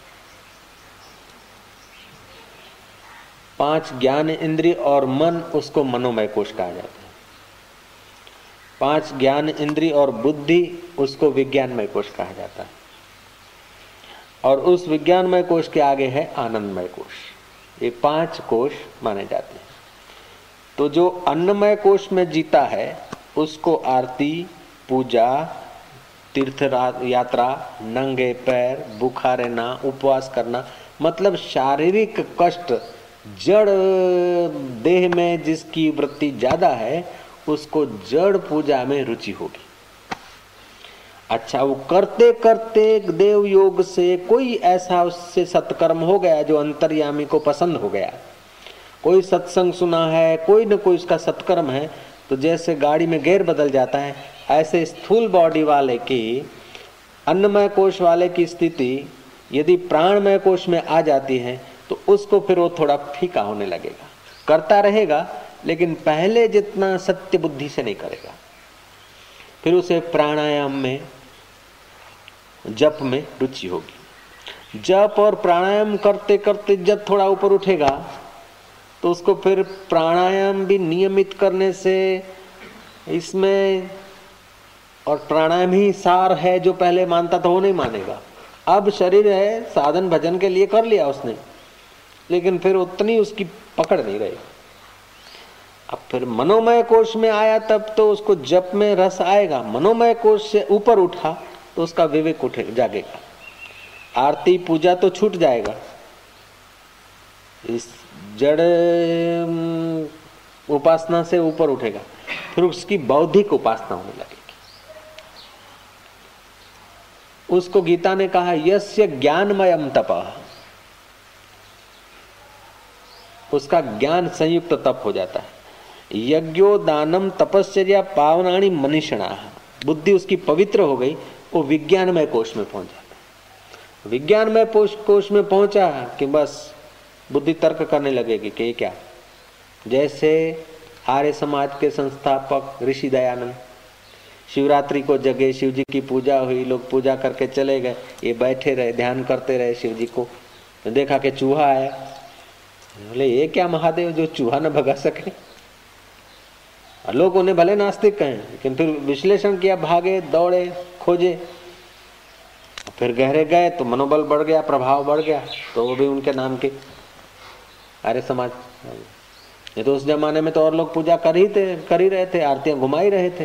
[3.58, 7.12] पाँच ज्ञान इंद्रिय और मन, उसको मनोमय कोष कहा जाता है।
[8.80, 12.70] पाँच ज्ञान इंद्रिय और बुद्धि, उसको विज्ञानमय कोष कहा जाता है।
[14.44, 17.33] और उस विज्ञानमय कोष के आगे है आनंदमय कोष
[17.82, 19.62] ये पाँच कोष माने जाते हैं।
[20.78, 22.86] तो जो अन्नमय कोष में जीता है,
[23.36, 24.46] उसको आरती,
[24.88, 25.28] पूजा,
[26.34, 26.62] तीर्थ
[27.04, 27.48] यात्रा,
[27.82, 30.64] नंगे पैर, बुखार रहना उपवास करना
[31.02, 32.72] मतलब शारीरिक कष्ट,
[33.44, 33.68] जड़,
[34.82, 37.04] देह में जिसकी वृत्ति ज़्यादा है,
[37.48, 39.63] उसको जड़ पूजा में रुचि होगी।
[41.34, 47.24] अच्छा वो करते करते देव योग से कोई ऐसा उससे सत्कर्म हो गया जो अंतर्यामी
[47.24, 48.12] को पसंद हो गया।
[49.02, 51.90] कोई सत्संग सुना है, कोई न कोई उसका सत्कर्म है
[52.30, 54.14] तो जैसे गाड़ी में गेयर बदल जाता है,
[54.50, 56.50] ऐसे स्थूल बॉडी वाले की,
[57.26, 59.08] अन्नमय कोश वाले की स्थिति
[59.52, 64.06] यदि प्राणमय कोश में आ जाती है तो उसको फिर वो थोड़ा फीका होने लगेगा।
[64.48, 65.26] करता रहेगा,
[65.66, 68.32] लेकिन पहले जितना सत्य बुद्धि से नहीं करेगा।
[69.62, 71.00] फिर उसे प्राणायाम में
[72.66, 77.90] जप में रुचि होगी। जप और प्राणायाम करते करते जब थोड़ा ऊपर उठेगा
[79.02, 81.96] तो उसको फिर प्राणायाम भी नियमित करने से
[83.08, 83.90] इसमें
[85.06, 88.20] और प्राणायाम ही सार है जो पहले मानता था वो नहीं मानेगा।
[88.68, 91.36] अब शरीर है, साधन भजन के लिए कर लिया उसने,
[92.30, 93.44] लेकिन फिर उतनी उसकी
[93.78, 94.36] पकड़ नहीं रही।
[95.88, 100.50] अब फिर मनोमय कोष में आया तब तो उसको जप में रस आएगा। मनोमय कोष
[100.52, 101.36] से ऊपर उठा
[101.76, 103.20] तो उसका विवेक उठे, जागेगा।
[104.20, 105.74] आरती पूजा तो छूट जाएगा।
[107.70, 107.86] इस
[108.36, 108.60] जड़
[110.68, 112.00] उपासना से ऊपर उठेगा,
[112.54, 114.42] फिर उसकी बौद्धिक उपासना होने लगेगी।
[117.48, 120.40] उसको गीता ने कहा, यस्य ज्ञानमयम तप।
[123.54, 125.46] उसका ज्ञान संयुक्त तप हो जाता है।
[126.14, 129.28] यज्ञो दानम तपस्या पावनाणी मनीषणा।
[129.86, 131.16] बुद्धि उसकी पवित्र हो गई
[131.54, 134.64] वो विज्ञानमय कोष में पहुँच। जाता विज्ञानमय
[135.06, 135.88] कोष में पहुँचा
[136.18, 136.74] कि बस
[137.32, 138.92] बुद्धि तर्क करने लगेगी कि क्या?
[139.88, 140.32] जैसे
[141.08, 143.54] आर्य समाज के संस्थापक ऋषि दयानंद,
[144.54, 148.74] शिवरात्रि को जगे शिव जी की पूजा हुई, लोग पूजा करके चले गए, ये बैठे
[148.74, 150.26] रहे, ध्यान करते रहे शिव जी को
[150.86, 151.90] देखा कि चूहा आया
[152.98, 155.30] बोले, ये क्या महादेव जो चूहा न भगा सके?
[157.12, 160.72] लोग उन्हें भले नास्तिक कहें, लेकिन फिर विश्लेषण किया, भागे, दौड़े।
[161.04, 161.34] खोजे।
[162.98, 165.40] फिर गहरे गए तो मनोबल बढ़ गया, प्रभाव बढ़ गया
[165.74, 166.70] तो वो भी उनके नाम के
[168.04, 168.50] आर्य समाज।
[169.76, 172.26] ये तो उस जमाने में तो और लोग पूजा कर ही थे, कर ही रहे
[172.26, 173.44] थे, आरतियाँ घुमा ही रहे थे।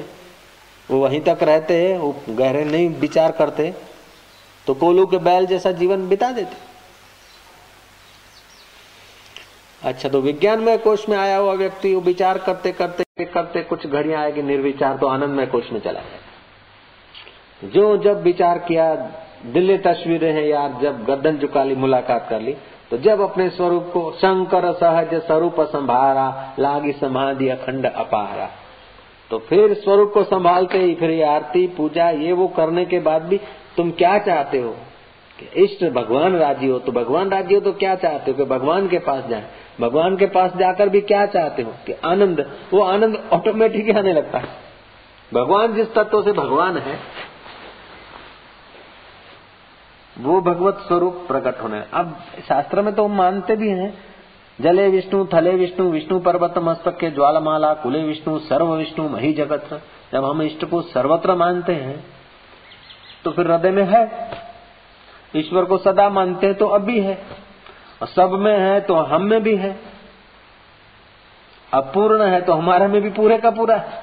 [0.89, 3.73] वो वहीं तक रहते वो गहरे नहीं विचार करते।
[4.67, 6.67] तो कोलू के बैल जैसा जीवन बिता देते।
[9.81, 13.85] अच्छा तो विज्ञान में कोष में आया हुआ व्यक्ति, वो विचार करते करते करते कुछ
[13.87, 16.18] घड़ियाँ आएगी, निर्विचार तो आनंदमय कोष में चला जाएगा
[17.63, 18.95] जो जब विचार किया,
[19.45, 22.55] दिल्ली तस्वीरें हैं यार जब गर्दन झुका ली, मुलाकात कर ली
[22.91, 28.49] तो जब अपने स्वरूप को शंकर सहज स्वरूप संभारा, लागी समाधि अखंड अपारा।
[29.31, 33.37] तो फिर स्वरूप को संभालते ही फिर आरती, पूजा, ये वो करने के बाद भी
[33.77, 34.75] तुम क्या चाहते हो?
[35.55, 38.37] इष्ट भगवान राज़ी हो तो भगवान राज़ी हो तो क्या चाहते हो?
[38.37, 39.43] कि भगवान के पास जाए।
[39.81, 41.73] भगवान के पास जाकर भी क्या चाहते हो?
[41.87, 44.47] कि आनंद, वो आनंद ऑटोमेटिक आने लगता है।
[45.33, 46.99] भगवान जिस तत्व से भगवान है
[50.19, 52.15] वो भगवत स्वरूप प्रकट होने अब
[52.47, 53.93] शास्त्र में तो हम मानते भी हैं,
[54.59, 59.81] जले विष्णु, थले विष्णु विष्णु पर्वत मस्तक के ज्वालमाला, कुले विष्णु, सर्व विष्णु, मही जगत।
[60.13, 62.03] जब हम इष्ट को सर्वत्र मानते हैं
[63.23, 64.01] तो फिर हृदय में है।
[65.35, 67.15] ईश्वर को सदा मानते हैं तो अब भी है।
[68.01, 69.79] और सब में है तो हम में भी है।
[71.73, 74.01] अपूर्ण है तो हमारे में भी पूरे का पूरा है।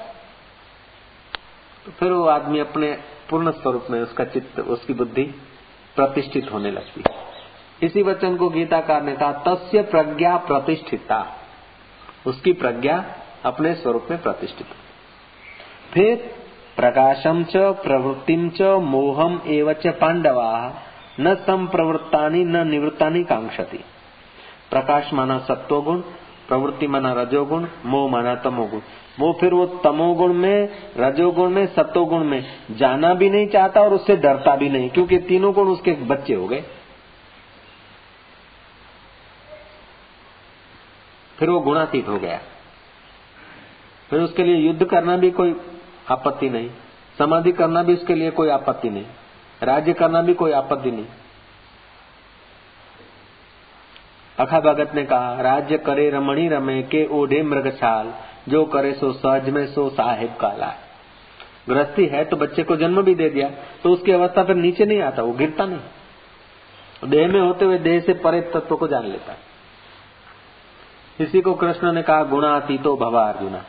[1.85, 2.91] तो फिर वो आदमी अपने
[3.29, 5.23] पूर्ण स्वरूप में, उसका चित्त, उसकी बुद्धि
[5.97, 7.15] प्रतिष्ठित होने लगती है।
[7.83, 11.37] इसी वचन को गीताकार ने कहा, तस्य प्रज्ञा प्रतिष्ठिता।
[12.27, 13.05] उसकी प्रज्ञा
[13.45, 14.67] अपने स्वरूप में प्रतिष्ठित
[15.93, 16.15] फिर
[16.75, 20.51] प्रकाशम च प्रवृत्तिम च मोहम एवच पांडवा,
[21.19, 23.83] न संप्रवृत्ता न निवृत्ता कांक्षति
[24.71, 26.01] प्रकाश माना सत्वगुण
[26.47, 28.79] प्रवृत्ति माना रजोगुण, मोह माना तमोगुण।
[29.19, 34.15] वो फिर वो तमोगुण में, रजोगुण में सतोगुण में जाना भी नहीं चाहता और उससे
[34.15, 36.63] डरता भी नहीं, क्योंकि तीनों गुण उसके बच्चे हो गए।
[41.37, 42.39] फिर वो गुणातीत हो गया।
[44.09, 45.55] फिर उसके लिए युद्ध करना भी कोई
[46.11, 46.69] आपत्ति नहीं,
[47.17, 49.05] समाधि करना भी उसके लिए कोई आपत्ति नहीं,
[49.63, 51.05] राज्य करना भी कोई आपत्ति नहीं।
[54.37, 58.13] अखा भगत ने कहा, राज्य करे रमणी रमे के ओढ़े मृगछाल
[58.49, 60.73] जो करे सो सहज में सो साहेब काला
[61.69, 63.49] गृहस्थी है तो बच्चे को जन्म भी दे दिया
[63.83, 67.99] तो उसकी अवस्था फिर नीचे नहीं आता, वो गिरता नहीं। देह में होते हुए देह
[67.99, 69.35] से परे तत्व को जान लेता
[71.19, 73.63] इसी को कृष्ण ने कहा गुणातीतो भवा अर्जुना।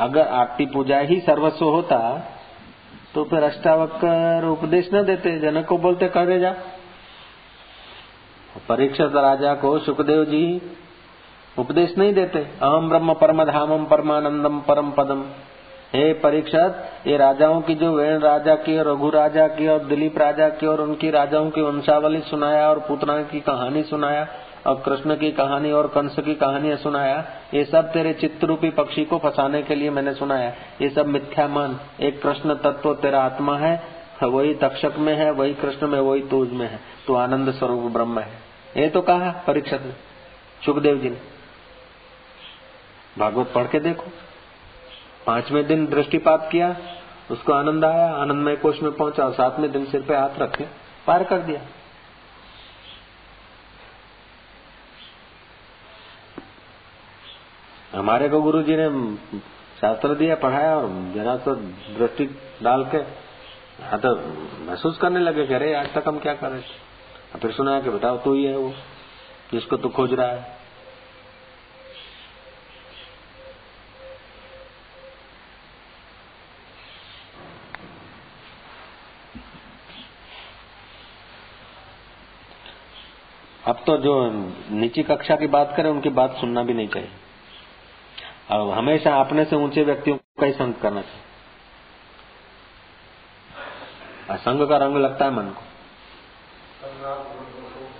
[0.00, 1.98] अगर आरती पूजा ही सर्वस्व होता
[3.16, 6.50] तो फिर अष्टावक्र उपदेश न देते, जनक को बोलते करे जा
[8.68, 10.42] परीक्षित राजा को सुखदेव जी
[11.56, 15.22] उपदेश नहीं देते अहम ब्रह्म परम धामम परमानंदम परम पदम
[15.94, 16.74] हे परीक्षित,
[17.06, 20.66] ये राजाओं की जो वेण राजा की और रघु राजा की और दिलीप राजा की
[20.66, 24.26] और उनकी राजाओं की वंशावली सुनाया और पुतना की कहानी सुनाया
[24.66, 27.24] और कृष्ण की कहानी और कंस की कहानियाँ सुनाया।
[27.54, 30.52] ये सब तेरे चित्रूपी पक्षी को फंसाने के लिए मैंने सुनाया।
[30.82, 33.74] ये सब मिथ्या मन, एक कृष्ण तत्व तेरा आत्मा है,
[34.22, 38.20] वही तक्षक में है, वही कृष्ण में, वही तूज में है। तो आनंद स्वरूप ब्रह्म
[38.20, 38.38] है।
[38.76, 39.92] ये तो कहा परीक्षक ने,
[40.62, 41.16] सुखदेव जी ने।
[43.16, 44.10] भागवत पढ़ के देखो।
[45.26, 46.74] पाँचवें दिन दृष्टिपात किया,
[47.30, 50.64] उसको आनंद आया, आनंदमय कोष में पहुँचा और सातवें दिन सिर पे हाथ रखे,
[51.06, 51.60] पार कर दिया।
[57.92, 58.88] हमारे को गुरु जी ने
[59.80, 62.24] शास्त्र दिया, पढ़ाया और जरा तो दृष्टि
[62.62, 62.98] डाल के
[63.82, 64.14] हाँ तो
[64.66, 68.16] महसूस करने लगे कि अरे आज तक हम क्या कर रहे फिर सुना कि बताओ
[68.18, 68.72] तू ही है वो,
[69.52, 70.54] जिसको तू खोज रहा है।
[83.64, 84.14] अब तो जो
[84.72, 87.08] नीची कक्षा की बात करें, उनकी बात सुनना भी नहीं चाहिए।
[88.50, 91.22] अब हमेशा अपने से ऊँचे व्यक्तियों का ही संग करना चाहिए।
[94.36, 95.62] संग का रंग लगता है मन को।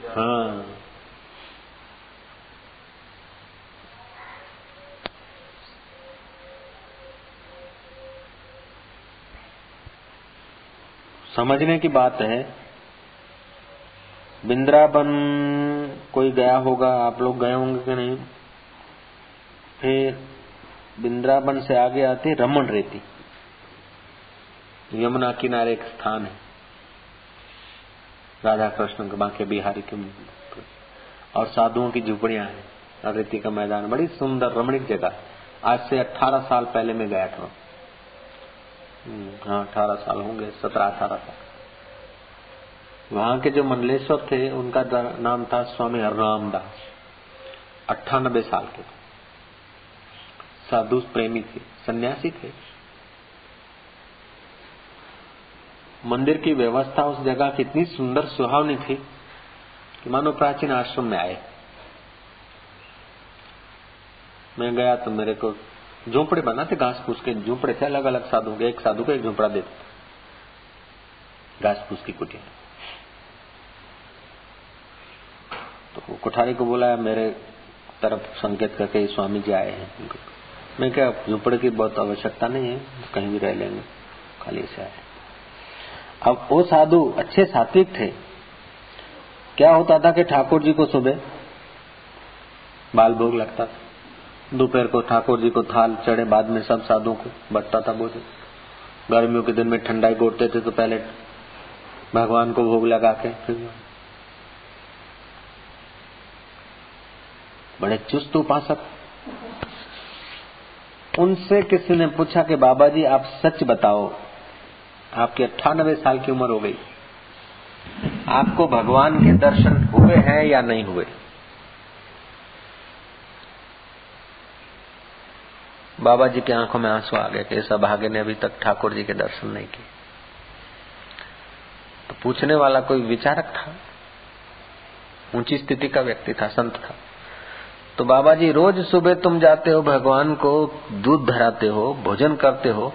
[0.08, 0.66] हाँ।
[11.36, 12.54] समझने की बात है,
[14.46, 15.08] बिंद्राबन
[16.12, 18.16] कोई गया होगा, आप लोग गए होंगे कि नहीं?
[19.80, 20.35] फिर
[21.00, 23.02] बिंद्राबन से आगे आती रमन रेती।
[24.94, 26.32] यमुना किनारे एक स्थान है।
[28.44, 29.96] राधा कृष्ण के बांके बिहारी के
[31.40, 32.64] और साधुओं की झुपड़ियाँ हैं।
[33.12, 35.12] रेती का मैदान, बड़ी सुंदर रमणीक जगह।
[35.64, 37.50] आज से 18 साल पहले मैं गया था।
[39.46, 41.36] हाँ अठारह साल होंगे, सत्रह अठारह साल।
[43.16, 44.84] वहाँ के जो मंडलेश्वर थे, उनका
[45.18, 46.74] नाम था स्वामी हरनाम दास।
[47.88, 48.95] अट्ठानबे साल के थे।
[50.70, 52.50] साधु प्रेमी थे, सन्यासी थे।
[56.06, 58.94] मंदिर की व्यवस्था उस जगह की इतनी सुंदर सुहावनी थी
[60.04, 61.42] कि मानो प्राचीन आश्रम में आए।
[64.58, 65.54] मैं गया तो मेरे को
[66.08, 69.22] झोंपड़े बनाते, घास फूस के झोंपड़े थे अलग अलग साधु के, एक साधु को एक
[69.22, 69.70] झोंपड़ा देते।
[71.62, 72.42] घास फूस की कुटिया।
[75.94, 77.30] तो कोठारी को बोला, मेरे
[78.02, 80.08] तरफ़ संकेत करके स्वामी जी आए हैं।
[80.80, 82.80] मैं क्या, झुपड़े की बहुत आवश्यकता नहीं है,
[83.14, 83.80] कहीं भी रह लेंगे,
[84.42, 84.90] खाली से आए।
[86.22, 88.06] अब वो साधु अच्छे सात्विक थे।
[89.56, 91.20] क्या होता था कि ठाकुर जी को सुबह
[92.94, 97.14] बाल भोग लगता था। दोपहर को ठाकुर जी को थाल चढ़े, बाद में सब साधुओं
[97.14, 98.22] को बटता था भोजन।
[99.10, 101.00] गर्मियों के दिन में ठंडाई गोटते थे तो पहले
[102.14, 103.70] भगवान को भोग लगा के फिर
[107.80, 108.78] बड़े चुस्त उपासक
[111.18, 114.14] उनसे किसी ने पूछा कि, बाबा जी, आप सच बताओ,
[115.14, 116.78] आपकी अट्ठानबे साल की उम्र हो गई।
[118.28, 121.06] आपको भगवान के दर्शन हुए हैं या नहीं हुए?
[126.00, 128.94] बाबा जी की आँखों में आँसू आ गए कि इस अभागे ने अभी तक ठाकुर
[128.94, 129.84] जी के दर्शन नहीं किए।
[132.08, 133.74] तो पूछने वाला कोई विचारक था?
[135.38, 136.94] ऊँची स्थिति का व्यक्ति था, संत था।
[137.98, 140.50] तो बाबा जी, रोज सुबह तुम जाते हो, भगवान को
[140.92, 142.92] दूध धराते हो, भोजन करते हो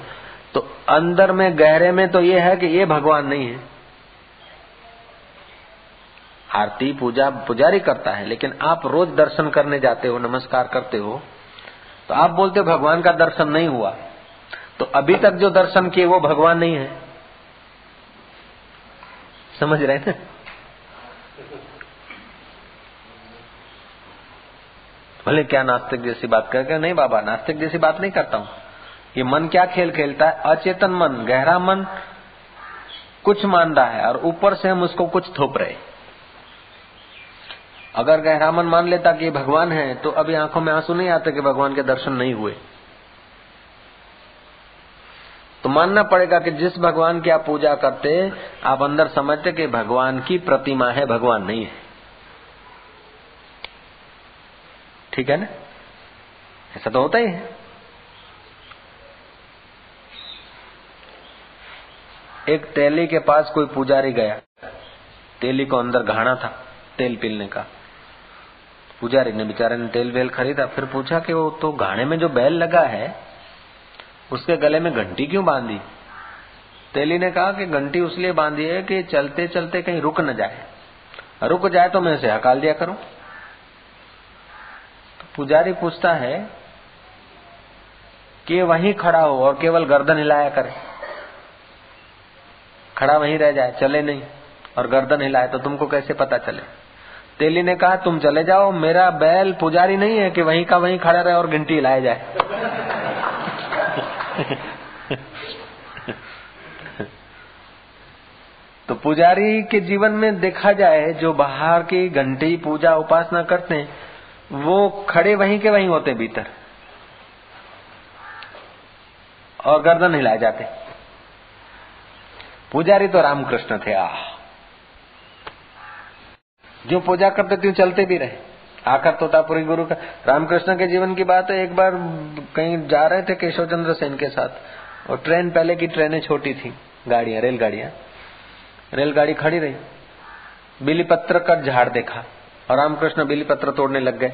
[0.54, 3.60] तो अंदर में, गहरे में तो ये है कि ये भगवान नहीं है।
[6.54, 11.22] आरती पूजा, पुजारी करता है, लेकिन आप रोज दर्शन करने जाते हो, नमस्कार करते हो
[12.10, 13.96] तो आप बोलते हो, भगवान का दर्शन नहीं हुआ।
[14.80, 16.90] तो अभी तक जो दर्शन किए, वो भगवान नहीं है।
[19.60, 20.16] समझ रहे हैं?
[25.26, 28.48] भले क्या नास्तिक जैसी बात करके नहीं, बाबा, नास्तिक जैसी बात नहीं करता हूँ।
[29.18, 30.42] ये मन क्या खेल खेलता है?
[30.46, 31.86] अचेतन मन, गहरा मन
[33.24, 35.76] कुछ मान रहा है और ऊपर से हम उसको कुछ थोप रहे
[37.96, 41.10] अगर गहरा मन मान लेता कि ये भगवान है तो अभी आँखों में आँसू नहीं
[41.10, 42.56] आते कि भगवान के दर्शन नहीं हुए।
[45.64, 48.32] तो मानना पड़ेगा कि जिस भगवान की आप पूजा करते,
[48.64, 51.91] आप अंदर समझते कि भगवान की प्रतिमा है, भगवान नहीं है।
[55.14, 55.48] ठीक है ना?
[56.78, 57.56] ऐसा तो होता ही है।
[62.50, 64.42] एक तेली के पास कोई पुजारी गया।
[65.42, 66.66] तेली को अंदर घाना था,
[66.98, 67.66] तेल पीलने का।
[69.02, 72.30] पुजारी ने बेचारे ने तेल वेल खरीदा, फिर पूछा कि वो तो घाने में जो
[72.30, 73.16] बैल लगा है,
[74.32, 75.80] उसके गले में घंटी क्यों बांधी?
[76.94, 80.66] तेली ने कहा कि घंटी उसलिए बांधी है कि चलते चलते कहीं रुक न जाए।
[81.44, 82.96] रुक जाए तो मैं उसे हकाल दिया करूँ।
[85.36, 86.50] पुजारी पूछता है
[88.48, 90.72] कि वहीं खड़ा हो और केवल गर्दन हिलाया करे।
[92.98, 94.22] खड़ा वहीं रह जाए, चले नहीं
[94.78, 96.62] और गर्दन हिलाए तो तुमको कैसे पता चले?
[97.40, 101.00] तेली ने कहा, तुम चले जाओ, मेरा बैल पुजारी नहीं है कि वहीं का वहीं
[101.00, 102.26] खड़ा रहे और घंटी हिलाया जाए।
[108.88, 114.11] तो पुजारी के जीवन में देखा जाए, जो बाहर की घंटी पूजा उपासना करते हैं
[114.52, 116.48] वो खड़े वहीं के वहीं होते भीतर।
[119.66, 120.66] और गर्दन हिलाए जाते।
[122.72, 124.10] पुजारी तो रामकृष्ण थे आ
[126.88, 128.38] जो पूजा करते थे, चलते भी रहे।
[128.88, 129.96] आकर तोतापुरी गुरु का,
[130.28, 131.92] रामकृष्ण के जीवन की बात है एक बार
[132.56, 134.50] कहीं जा रहे थे केशव चंद्र सेन के साथ।
[135.10, 136.74] और ट्रेन पहले की ट्रेनें छोटी थी,
[137.08, 137.92] गाड़ियाँ, रेलगाड़ियाँ।
[138.94, 139.76] रेलगाड़ी खड़ी रही।
[140.84, 142.24] बिली पत्र का झाड़ देखा।
[142.72, 144.34] और रामकृष्ण बिली पत्र तोड़ने लग गए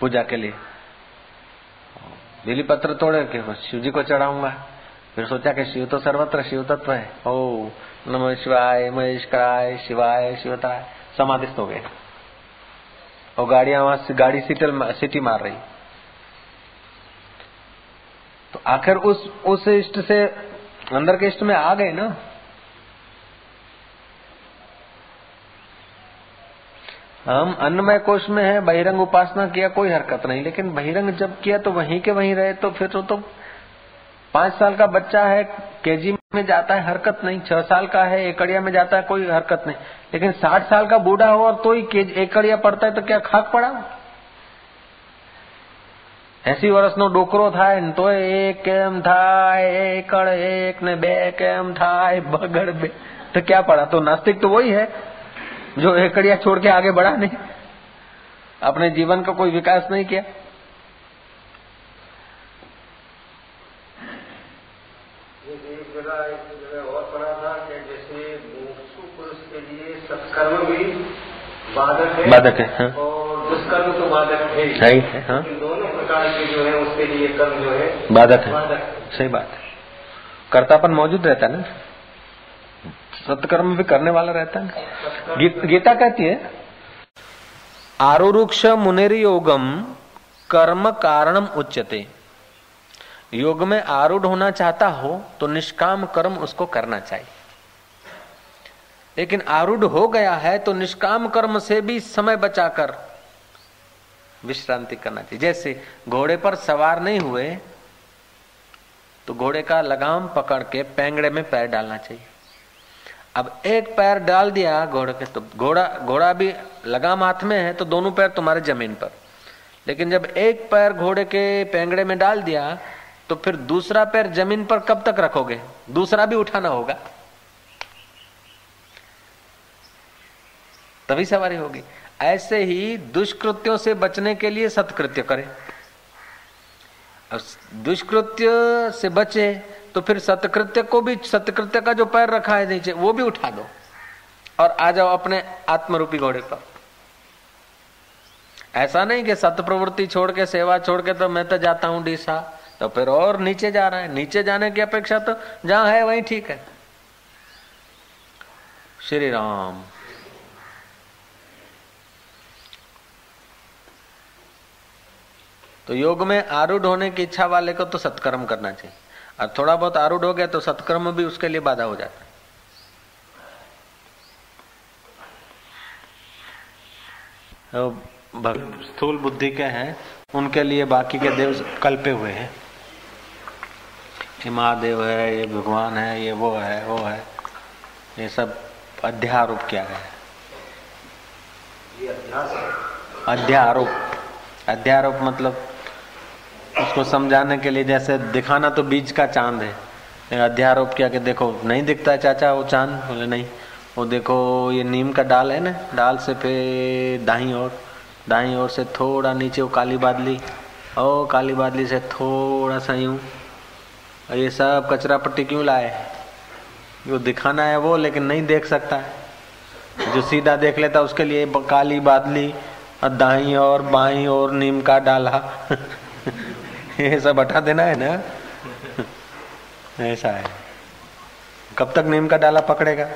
[0.00, 0.54] पूजा के लिए।
[2.46, 4.50] बिली पत्र तोड़े के शिव जी को चढ़ाऊँगा।
[5.16, 7.68] फिर सोचा कि शिव तो सर्वत्र शिव तत्व है। ओ
[8.08, 10.84] नम शिवाय महेश कराय शिवाय, शिवताय।
[11.18, 11.82] समाधिस्थ हो गए।
[13.38, 15.56] और गाड़िया वहाँ गाड़ी सीटल सिटी मार रही।
[18.52, 20.24] तो आखिर उस उस इष्ट से
[20.92, 22.16] अंदर के इष्ट में आ गए ना?
[27.27, 31.57] हम अन्नमय कोष में है बहिरंग उपासना किया कोई हरकत नहीं लेकिन बहिरंग जब किया
[31.57, 33.17] तो वहीं के वहीं रहे तो फिर तो, तो
[34.33, 35.43] पांच साल का बच्चा है
[35.83, 39.27] केजी में जाता है हरकत नहीं छह साल का है एकड़िया में जाता है कोई
[39.27, 39.75] हरकत नहीं
[40.13, 43.51] लेकिन साठ साल का बूढ़ा हो और तो ही एकड़िया पड़ता है तो क्या खाक
[43.53, 43.73] पड़ा
[46.43, 52.23] એસી વર્ષનો ડોકરો થાય ને તોય એક કેમ થાય એકડ એક ને બે કેમ થાય
[52.31, 52.89] બગડ બે
[53.33, 54.83] तो क्या पड़ा तो नास्तिक तो वही है
[55.78, 57.30] जो एकड़िया छोड़ के आगे बढ़ा नहीं।
[58.62, 60.22] अपने जीवन का कोई विकास नहीं किया।
[71.76, 76.44] बाधक है बाधक है। और दुष्कर्म तो बाधक है है। ही है दोनों प्रकार के
[76.46, 79.58] जो है उसके लिए कर्म जो है बाधक है। बाधक सही बात है।
[80.52, 81.64] कर्तापन मौजूद रहता है ना।
[83.18, 84.66] सत्कर्म भी करने वाला रहता है।
[85.38, 86.50] गी, गीता कहती है
[88.00, 89.64] आरुरुक्ष मुनेरी योगम
[90.50, 92.06] कर्म कारणम उच्चते
[93.34, 97.26] योग में आरूढ़ होना चाहता हो तो निष्काम कर्म उसको करना चाहिए।
[99.16, 102.94] लेकिन आरूढ़ हो गया है तो निष्काम कर्म से भी समय बचाकर
[104.42, 107.48] विश्रांति करना चाहिए। जैसे घोड़े पर सवार नहीं हुए
[109.26, 112.22] तो घोड़े का लगाम पकड़ के पैंगड़े में पैर डालना चाहिए।
[113.34, 116.52] अब एक पैर डाल दिया घोड़े के तो घोड़ा घोड़ा भी
[116.86, 119.10] लगाम हाथ में है तो दोनों पैर तुम्हारे ज़मीन पर।
[119.86, 122.78] लेकिन जब एक पैर घोड़े के पैंगड़े में डाल दिया
[123.28, 125.60] तो फिर दूसरा पैर ज़मीन पर कब तक रखोगे?
[125.90, 126.96] दूसरा भी उठाना होगा।
[131.08, 131.82] तभी सवारी होगी।
[132.20, 135.46] ऐसे ही दुष्कृत्यों से बचने के लिए सत्कृत्य करें।
[137.30, 138.46] दुष्कृत्य
[138.92, 139.52] से बचे
[139.94, 143.50] तो फिर सतकृत्य को भी, सतकृत्य का जो पैर रखा है नीचे, वो भी उठा
[143.50, 143.66] दो।
[144.60, 146.62] और आ जाओ अपने आत्मरूपी घोड़े पर।
[148.74, 152.02] ऐसा नहीं कि सत प्रवृत्ति छोड़ के, सेवा छोड़ के तो मैं तो जाता हूँ
[152.04, 152.38] डीसा
[152.80, 155.34] तो फिर और नीचे जा रहा है। नीचे जाने की अपेक्षा तो
[155.66, 156.60] जहाँ है वहीं ठीक है।
[159.08, 159.82] श्री राम।
[165.88, 168.96] तो योग में आरूढ़ होने की इच्छा वाले को तो सत्कर्म करना चाहिए।
[169.40, 172.26] और थोड़ा बहुत आरूढ़ हो गया तो सत्कर्म भी उसके लिए बाधा हो जाता है।
[177.72, 179.96] तो स्थूल बुद्धि के हैं
[180.34, 182.50] उनके लिए बाकी के देव कल्पे हुए हैं।
[184.44, 187.18] ये महादेव है ये भगवान है ये वो है वो है
[188.18, 188.56] ये सब
[189.04, 190.00] अध्यारोप क्या है।
[193.28, 193.88] अध्यारोप।
[194.68, 195.67] अध्यारोप मतलब
[196.80, 199.88] उसको समझाने के लिए जैसे दिखाना तो बीज का चाँद है।
[200.40, 202.90] अध्यारोप किया कि देखो, नहीं दिखता है चाचा, वो चाँद?
[202.90, 203.46] बोले, नहीं।
[203.98, 207.80] वो देखो, ये नीम का डाल है ना, डाल से पे दाही और
[208.28, 210.40] दाही और से थोड़ा नीचे वो काली बादली।
[210.98, 213.20] और काली बादली से थोड़ा सा यूँ।
[214.32, 216.06] ये सब कचरा पट्टी क्यों लाए?
[217.06, 219.12] जो दिखाना है वो, लेकिन नहीं देख सकता है।
[220.14, 222.54] जो सीधा देख लेता, उसके लिए काली बादली
[223.04, 225.42] दाई और बाई और नीम का डाला।
[227.00, 228.22] ये सब हटा देना है ना?
[230.04, 230.44] ऐसा है।
[231.78, 233.08] कब तक नीम का डाला पकड़ेगा?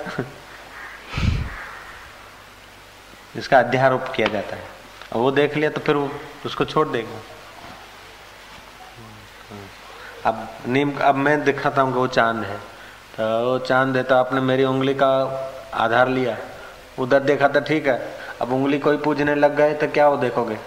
[3.36, 4.62] इसका अध्यारोप किया जाता है।
[5.12, 6.10] वो देख लिया तो फिर वो
[6.46, 7.20] उसको छोड़ देगा।
[10.26, 12.56] अब नीम अब मैं दिखाता हूँ कि वो चाँद है।
[13.16, 15.08] तो वो चाँद है तो आपने मेरी उंगली का
[15.74, 16.36] आधार लिया।
[16.98, 17.98] उधर देखा तो ठीक है।
[18.40, 20.58] अब उंगली कोई पूजने लग गए तो क्या वो देखोगे?